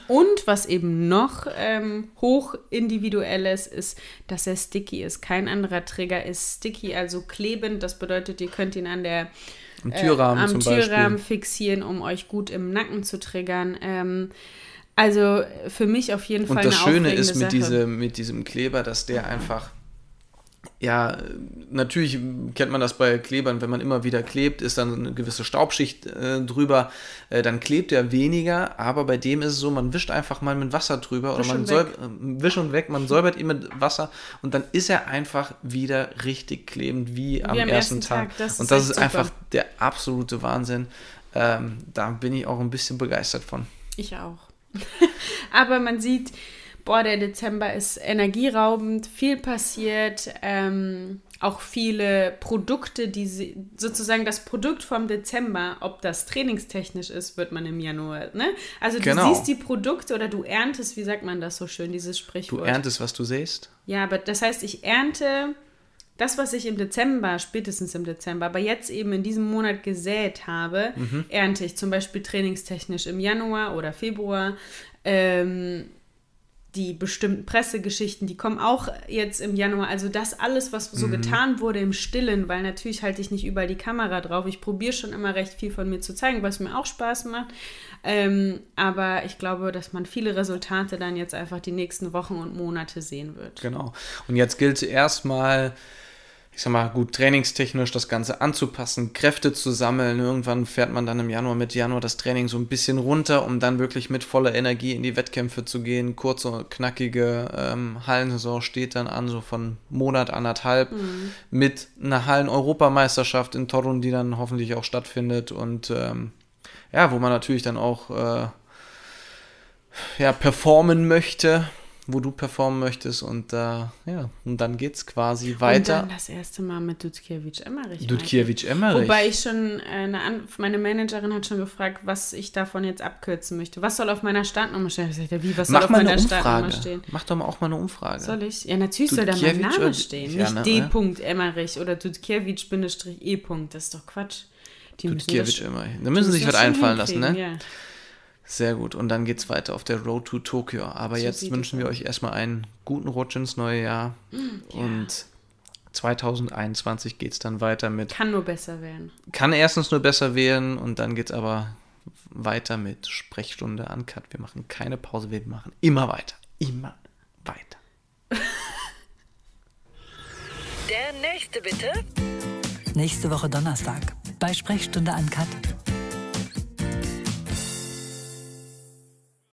Und 0.07 0.47
was 0.47 0.67
eben 0.67 1.09
noch 1.09 1.49
ähm, 1.57 2.09
hoch 2.21 2.55
individuelles 2.71 3.67
ist, 3.67 3.99
dass 4.29 4.47
er 4.47 4.57
sticky 4.57 5.03
ist. 5.03 5.21
Kein 5.21 5.49
anderer 5.49 5.85
Trigger 5.85 6.25
ist 6.25 6.59
sticky, 6.59 6.95
also 6.95 7.23
klebend. 7.23 7.83
Das 7.83 7.99
bedeutet, 7.99 8.41
ihr 8.41 8.49
könnt 8.49 8.77
ihn 8.77 8.87
an 8.87 9.03
der 9.03 9.29
Am 9.83 9.93
Türrahmen 9.93 10.39
äh, 10.39 10.43
am 10.45 10.49
zum 10.49 10.61
Türrahmen 10.61 11.15
Beispiel. 11.17 11.37
fixieren, 11.39 11.83
um 11.83 12.03
euch 12.03 12.29
gut 12.29 12.51
im 12.51 12.73
Nacken 12.73 13.03
zu 13.03 13.19
triggern. 13.19 13.77
Ähm, 13.81 14.31
also 14.99 15.45
für 15.69 15.87
mich 15.87 16.13
auf 16.13 16.25
jeden 16.25 16.49
Fall 16.49 16.57
Und 16.57 16.65
das 16.65 16.85
eine 16.85 16.93
Schöne 16.93 17.15
ist 17.15 17.37
mit, 17.37 17.53
diese, 17.53 17.87
mit 17.87 18.17
diesem 18.17 18.43
Kleber, 18.43 18.83
dass 18.83 19.07
der 19.07 19.29
einfach, 19.29 19.71
ja, 20.81 21.19
natürlich 21.71 22.19
kennt 22.57 22.73
man 22.73 22.81
das 22.81 22.99
bei 22.99 23.17
Klebern, 23.19 23.61
wenn 23.61 23.71
man 23.71 23.81
immer 23.81 24.03
wieder 24.03 24.25
klebt, 24.25 24.61
ist 24.61 24.77
dann 24.77 24.93
eine 24.93 25.15
gewisse 25.15 25.45
Staubschicht 25.45 26.07
äh, 26.07 26.41
drüber, 26.41 26.91
äh, 27.31 27.43
dann 27.43 27.61
klebt 27.61 27.93
er 27.93 28.11
weniger, 28.11 28.81
aber 28.81 29.05
bei 29.05 29.17
dem 29.17 29.41
ist 29.41 29.53
es 29.53 29.59
so, 29.61 29.71
man 29.71 29.93
wischt 29.93 30.11
einfach 30.11 30.43
mal 30.43 30.57
mit 30.57 30.73
Wasser 30.73 30.97
drüber 30.97 31.39
Wisch 31.39 31.47
oder 31.47 31.47
man 31.47 31.57
und 31.59 31.67
säub, 31.69 31.97
äh, 31.97 32.43
wisch 32.43 32.57
und 32.57 32.73
weg, 32.73 32.89
man 32.89 33.07
säubert 33.07 33.37
ihn 33.37 33.47
mit 33.47 33.69
Wasser 33.81 34.11
und 34.43 34.53
dann 34.53 34.65
ist 34.73 34.91
er 34.91 35.07
einfach 35.07 35.55
wieder 35.63 36.11
richtig 36.25 36.67
klebend 36.67 37.15
wie, 37.15 37.45
am, 37.45 37.51
am 37.51 37.57
ersten 37.57 37.71
ersten 37.71 38.01
Tag. 38.01 38.31
Tag, 38.31 38.39
das 38.39 38.59
und 38.59 38.69
das 38.69 38.83
ist 38.83 38.89
super. 38.97 39.03
einfach 39.03 39.31
der 39.53 39.67
absolute 39.79 40.43
Wahnsinn. 40.43 40.89
Ähm, 41.37 41.79
da 41.95 42.11
bin 42.11 42.33
ich 42.33 42.49
auch 42.49 42.59
ein 42.59 42.71
bisschen 42.71 42.99
begeistert 42.99 43.45
von. 43.45 43.67
Ich 43.97 44.17
auch. 44.17 44.48
Aber 45.53 45.79
man 45.81 46.01
sieht, 46.01 46.33
boah, 46.85 47.03
der 47.03 47.17
Dezember 47.19 47.73
ist 47.75 47.99
energieraubend, 48.03 49.07
viel 49.07 49.37
passiert, 49.37 50.33
ähm, 50.43 51.21
auch 51.41 51.61
viele 51.61 52.37
Produkte, 52.41 53.07
die 53.09 53.27
sie, 53.27 53.57
sozusagen 53.77 54.25
das 54.25 54.45
Produkt 54.45 54.83
vom 54.83 55.07
Dezember, 55.07 55.77
ob 55.81 56.03
das 56.03 56.27
trainingstechnisch 56.27 57.11
ist, 57.11 57.37
wird 57.37 57.53
man 57.53 57.65
im 57.67 57.79
Januar, 57.79 58.31
ne? 58.35 58.49
Also 58.81 58.99
du 58.99 59.05
Genau. 59.05 59.29
siehst 59.33 59.47
die 59.47 59.55
Produkte 59.55 60.15
oder 60.15 60.27
du 60.29 60.43
erntest, 60.43 60.97
wie 60.97 61.05
sagt 61.05 61.23
man 61.23 61.41
das 61.41 61.57
so 61.57 61.67
schön, 61.69 61.93
dieses 61.93 62.17
Du 62.19 62.25
Sprichwort. 62.25 62.67
erntest, 62.67 63.01
was 63.01 63.13
du 63.13 63.23
säst. 63.23 63.71
Ja, 63.87 64.03
aber 64.03 64.19
das 64.19 64.43
heißt, 64.43 64.63
ich 64.65 64.83
ernte 64.83 65.55
das, 66.19 66.37
was 66.37 66.53
ich 66.53 66.67
im 66.67 66.77
Dezember, 66.77 67.39
spätestens 67.39 67.95
im 67.95 68.05
Dezember, 68.05 68.47
aber 68.47 68.59
jetzt 68.59 68.91
eben 68.91 69.13
in 69.13 69.23
diesem 69.23 69.45
Monat 69.45 69.83
gesät 69.83 70.47
habe, 70.47 70.93
Mhm. 70.97 71.25
ernte 71.31 71.65
ich 71.65 71.77
zum 71.77 71.91
Beispiel 71.91 72.23
trainingstechnisch 72.23 73.07
im 73.07 73.21
Januar 73.21 73.75
oder 73.77 73.93
Februar. 73.93 74.57
Ähm, 75.05 75.87
die 76.75 76.93
bestimmten 76.93 77.47
Pressegeschichten, 77.47 78.27
die 78.27 78.37
kommen 78.37 78.59
auch 78.59 78.89
jetzt 79.09 79.41
im 79.41 79.57
Januar. 79.57 79.89
Also 79.89 80.09
das 80.09 80.39
alles, 80.39 80.73
was 80.73 80.91
so 80.91 81.07
mhm. 81.07 81.13
getan 81.13 81.61
wurde 81.61 81.81
im 81.81 81.93
Stillen, 81.95 82.47
weil 82.49 82.63
natürlich 82.63 83.03
halte 83.03 83.23
ich 83.23 83.31
nicht 83.31 83.47
überall 83.47 83.67
die 83.67 83.75
Kamera 83.75 84.21
drauf. 84.21 84.47
Ich 84.47 84.61
probiere 84.61 84.93
schon 84.93 85.13
immer 85.13 85.35
recht 85.35 85.55
viel 85.55 85.71
von 85.71 85.89
mir 85.89 86.01
zu 86.01 86.15
zeigen, 86.15 86.43
was 86.43 86.61
mir 86.61 86.79
auch 86.79 86.85
Spaß 86.85 87.25
macht. 87.25 87.49
Ähm, 88.05 88.61
aber 88.77 89.25
ich 89.25 89.39
glaube, 89.39 89.73
dass 89.73 89.93
man 89.93 90.05
viele 90.05 90.37
Resultate 90.37 90.99
dann 90.99 91.17
jetzt 91.17 91.35
einfach 91.35 91.61
die 91.61 91.73
nächsten 91.73 92.13
Wochen 92.13 92.35
und 92.35 92.55
Monate 92.55 93.03
sehen 93.03 93.35
wird. 93.37 93.61
Genau. 93.63 93.93
Und 94.29 94.37
jetzt 94.37 94.59
gilt 94.59 94.83
erstmal 94.83 95.73
ich 96.59 96.65
sag 96.65 96.73
mal, 96.73 96.89
gut 96.89 97.13
trainingstechnisch 97.15 97.93
das 97.93 98.09
Ganze 98.09 98.41
anzupassen, 98.41 99.13
Kräfte 99.13 99.53
zu 99.53 99.71
sammeln. 99.71 100.19
Irgendwann 100.19 100.67
fährt 100.67 100.93
man 100.93 101.07
dann 101.07 101.21
im 101.21 101.31
Januar, 101.31 101.55
mit 101.55 101.73
Januar 101.73 102.01
das 102.01 102.17
Training 102.17 102.49
so 102.49 102.59
ein 102.59 102.67
bisschen 102.67 102.99
runter, 102.99 103.47
um 103.47 103.61
dann 103.61 103.79
wirklich 103.79 104.11
mit 104.11 104.25
voller 104.25 104.53
Energie 104.53 104.91
in 104.91 105.05
die 105.05 105.15
Wettkämpfe 105.15 105.65
zu 105.65 105.85
gehen. 105.85 106.17
Kurze, 106.17 106.67
knackige 106.69 107.49
ähm, 107.57 108.05
Hallensaison 108.09 108.61
steht 108.61 108.97
dann 108.97 109.07
an, 109.07 109.29
so 109.29 109.41
von 109.41 109.77
Monat, 109.89 110.31
anderthalb, 110.31 110.91
mhm. 110.91 111.31
mit 111.53 111.87
einer 112.03 112.27
Hallen-Europameisterschaft 112.27 113.55
in 113.55 113.69
Torun, 113.69 114.03
die 114.03 114.11
dann 114.11 114.37
hoffentlich 114.37 114.75
auch 114.75 114.83
stattfindet 114.83 115.53
und 115.53 115.93
ähm, 115.95 116.33
ja, 116.93 117.13
wo 117.13 117.21
man 117.21 117.31
natürlich 117.31 117.63
dann 117.63 117.77
auch 117.77 118.11
äh, 118.11 118.49
ja, 120.19 120.33
performen 120.33 121.07
möchte 121.07 121.69
wo 122.11 122.21
du 122.21 122.31
performen 122.31 122.81
möchtest 122.81 123.23
und 123.23 123.53
äh, 123.53 123.57
ja, 123.57 124.31
und 124.47 124.57
dann 124.57 124.79
geht's 124.79 125.05
quasi 125.05 125.57
weiter. 125.59 126.01
Und 126.01 126.09
dann 126.09 126.17
das 126.17 126.31
erste 126.31 126.63
Mal 126.63 126.81
mit 126.81 127.05
Dudkiewicz 127.05 127.61
Emmerich. 127.61 128.07
Dudkiewicz 128.07 128.65
Emmerich. 128.65 129.03
Wobei 129.03 129.29
ich 129.29 129.41
schon, 129.41 129.79
äh, 129.81 129.83
eine, 129.85 130.41
meine 130.57 130.79
Managerin 130.79 131.35
hat 131.35 131.45
schon 131.45 131.59
gefragt, 131.59 132.01
was 132.05 132.33
ich 132.33 132.53
davon 132.53 132.85
jetzt 132.85 133.03
abkürzen 133.03 133.59
möchte. 133.59 133.83
Was 133.83 133.99
soll 133.99 134.09
auf 134.09 134.23
meiner 134.23 134.47
Startnummer 134.47 134.89
stehen? 134.89 135.11
Ich 135.11 135.17
sagte, 135.17 135.43
wie, 135.43 135.55
was 135.59 135.69
Mach 135.69 135.83
soll 135.83 135.85
auf 135.85 135.91
meiner 135.91 136.19
Startnummer 136.19 136.73
stehen? 136.73 137.03
Mach 137.13 137.25
doch 137.25 137.37
mal 137.37 137.45
auch 137.45 137.61
mal 137.61 137.67
eine 137.67 137.77
Umfrage. 137.77 138.25
Soll 138.25 138.43
ich? 138.43 138.65
Ja, 138.65 138.79
natürlich 138.79 139.11
soll 139.11 139.27
da 139.27 139.37
mein 139.37 139.61
Name 139.61 139.93
stehen. 139.93 140.35
Ja, 140.35 140.51
nicht 140.51 140.67
ne, 140.67 140.89
D. 141.17 141.23
Emmerich 141.23 141.79
oder 141.79 141.97
Dudkiewicz-E. 141.97 143.43
Das 143.71 143.85
ist 143.85 143.95
doch 143.95 144.07
Quatsch. 144.07 144.45
Dudkiewicz 144.97 145.61
Emmerich. 145.61 145.93
Da 146.03 146.09
müssen 146.09 146.33
sie 146.33 146.39
sich 146.39 146.49
was 146.49 146.55
einfallen 146.55 146.97
lassen, 146.97 147.21
ne? 147.21 147.39
Ja. 147.39 147.59
Sehr 148.51 148.75
gut. 148.75 148.95
Und 148.95 149.11
dann 149.11 149.27
geht 149.27 149.39
es 149.39 149.51
weiter 149.51 149.75
auf 149.75 149.85
der 149.85 150.03
Road 150.03 150.25
to 150.25 150.39
Tokio. 150.39 150.87
Aber 150.87 151.17
so 151.17 151.23
jetzt 151.23 151.51
wünschen 151.51 151.79
wir 151.79 151.87
euch 151.87 152.01
erstmal 152.03 152.33
einen 152.33 152.67
guten 152.87 153.09
Rutsch 153.09 153.37
ins 153.37 153.59
neue 153.59 153.83
Jahr. 153.83 154.15
Hm, 154.31 154.63
ja. 154.73 154.81
Und 154.81 155.27
2021 155.93 157.19
geht 157.19 157.33
es 157.33 157.39
dann 157.39 157.61
weiter 157.61 157.91
mit. 157.91 158.15
Kann 158.15 158.31
nur 158.31 158.43
besser 158.43 158.81
werden. 158.81 159.13
Kann 159.33 159.53
erstens 159.53 159.91
nur 159.91 160.01
besser 160.01 160.35
werden 160.35 160.79
und 160.79 160.99
dann 160.99 161.15
geht 161.15 161.29
es 161.29 161.37
aber 161.37 161.77
weiter 162.31 162.79
mit 162.79 163.07
Sprechstunde 163.07 163.91
Uncut. 163.95 164.25
Wir 164.31 164.41
machen 164.41 164.67
keine 164.67 164.97
Pause, 164.97 165.31
wir 165.31 165.43
machen 165.47 165.73
immer 165.83 166.09
weiter. 166.09 166.37
Immer 166.59 166.97
weiter. 167.45 167.79
Der 170.89 171.13
nächste 171.21 171.61
bitte. 171.61 171.93
Nächste 172.95 173.31
Woche 173.31 173.51
Donnerstag 173.51 174.17
bei 174.39 174.55
Sprechstunde 174.55 175.13
Uncut 175.13 175.47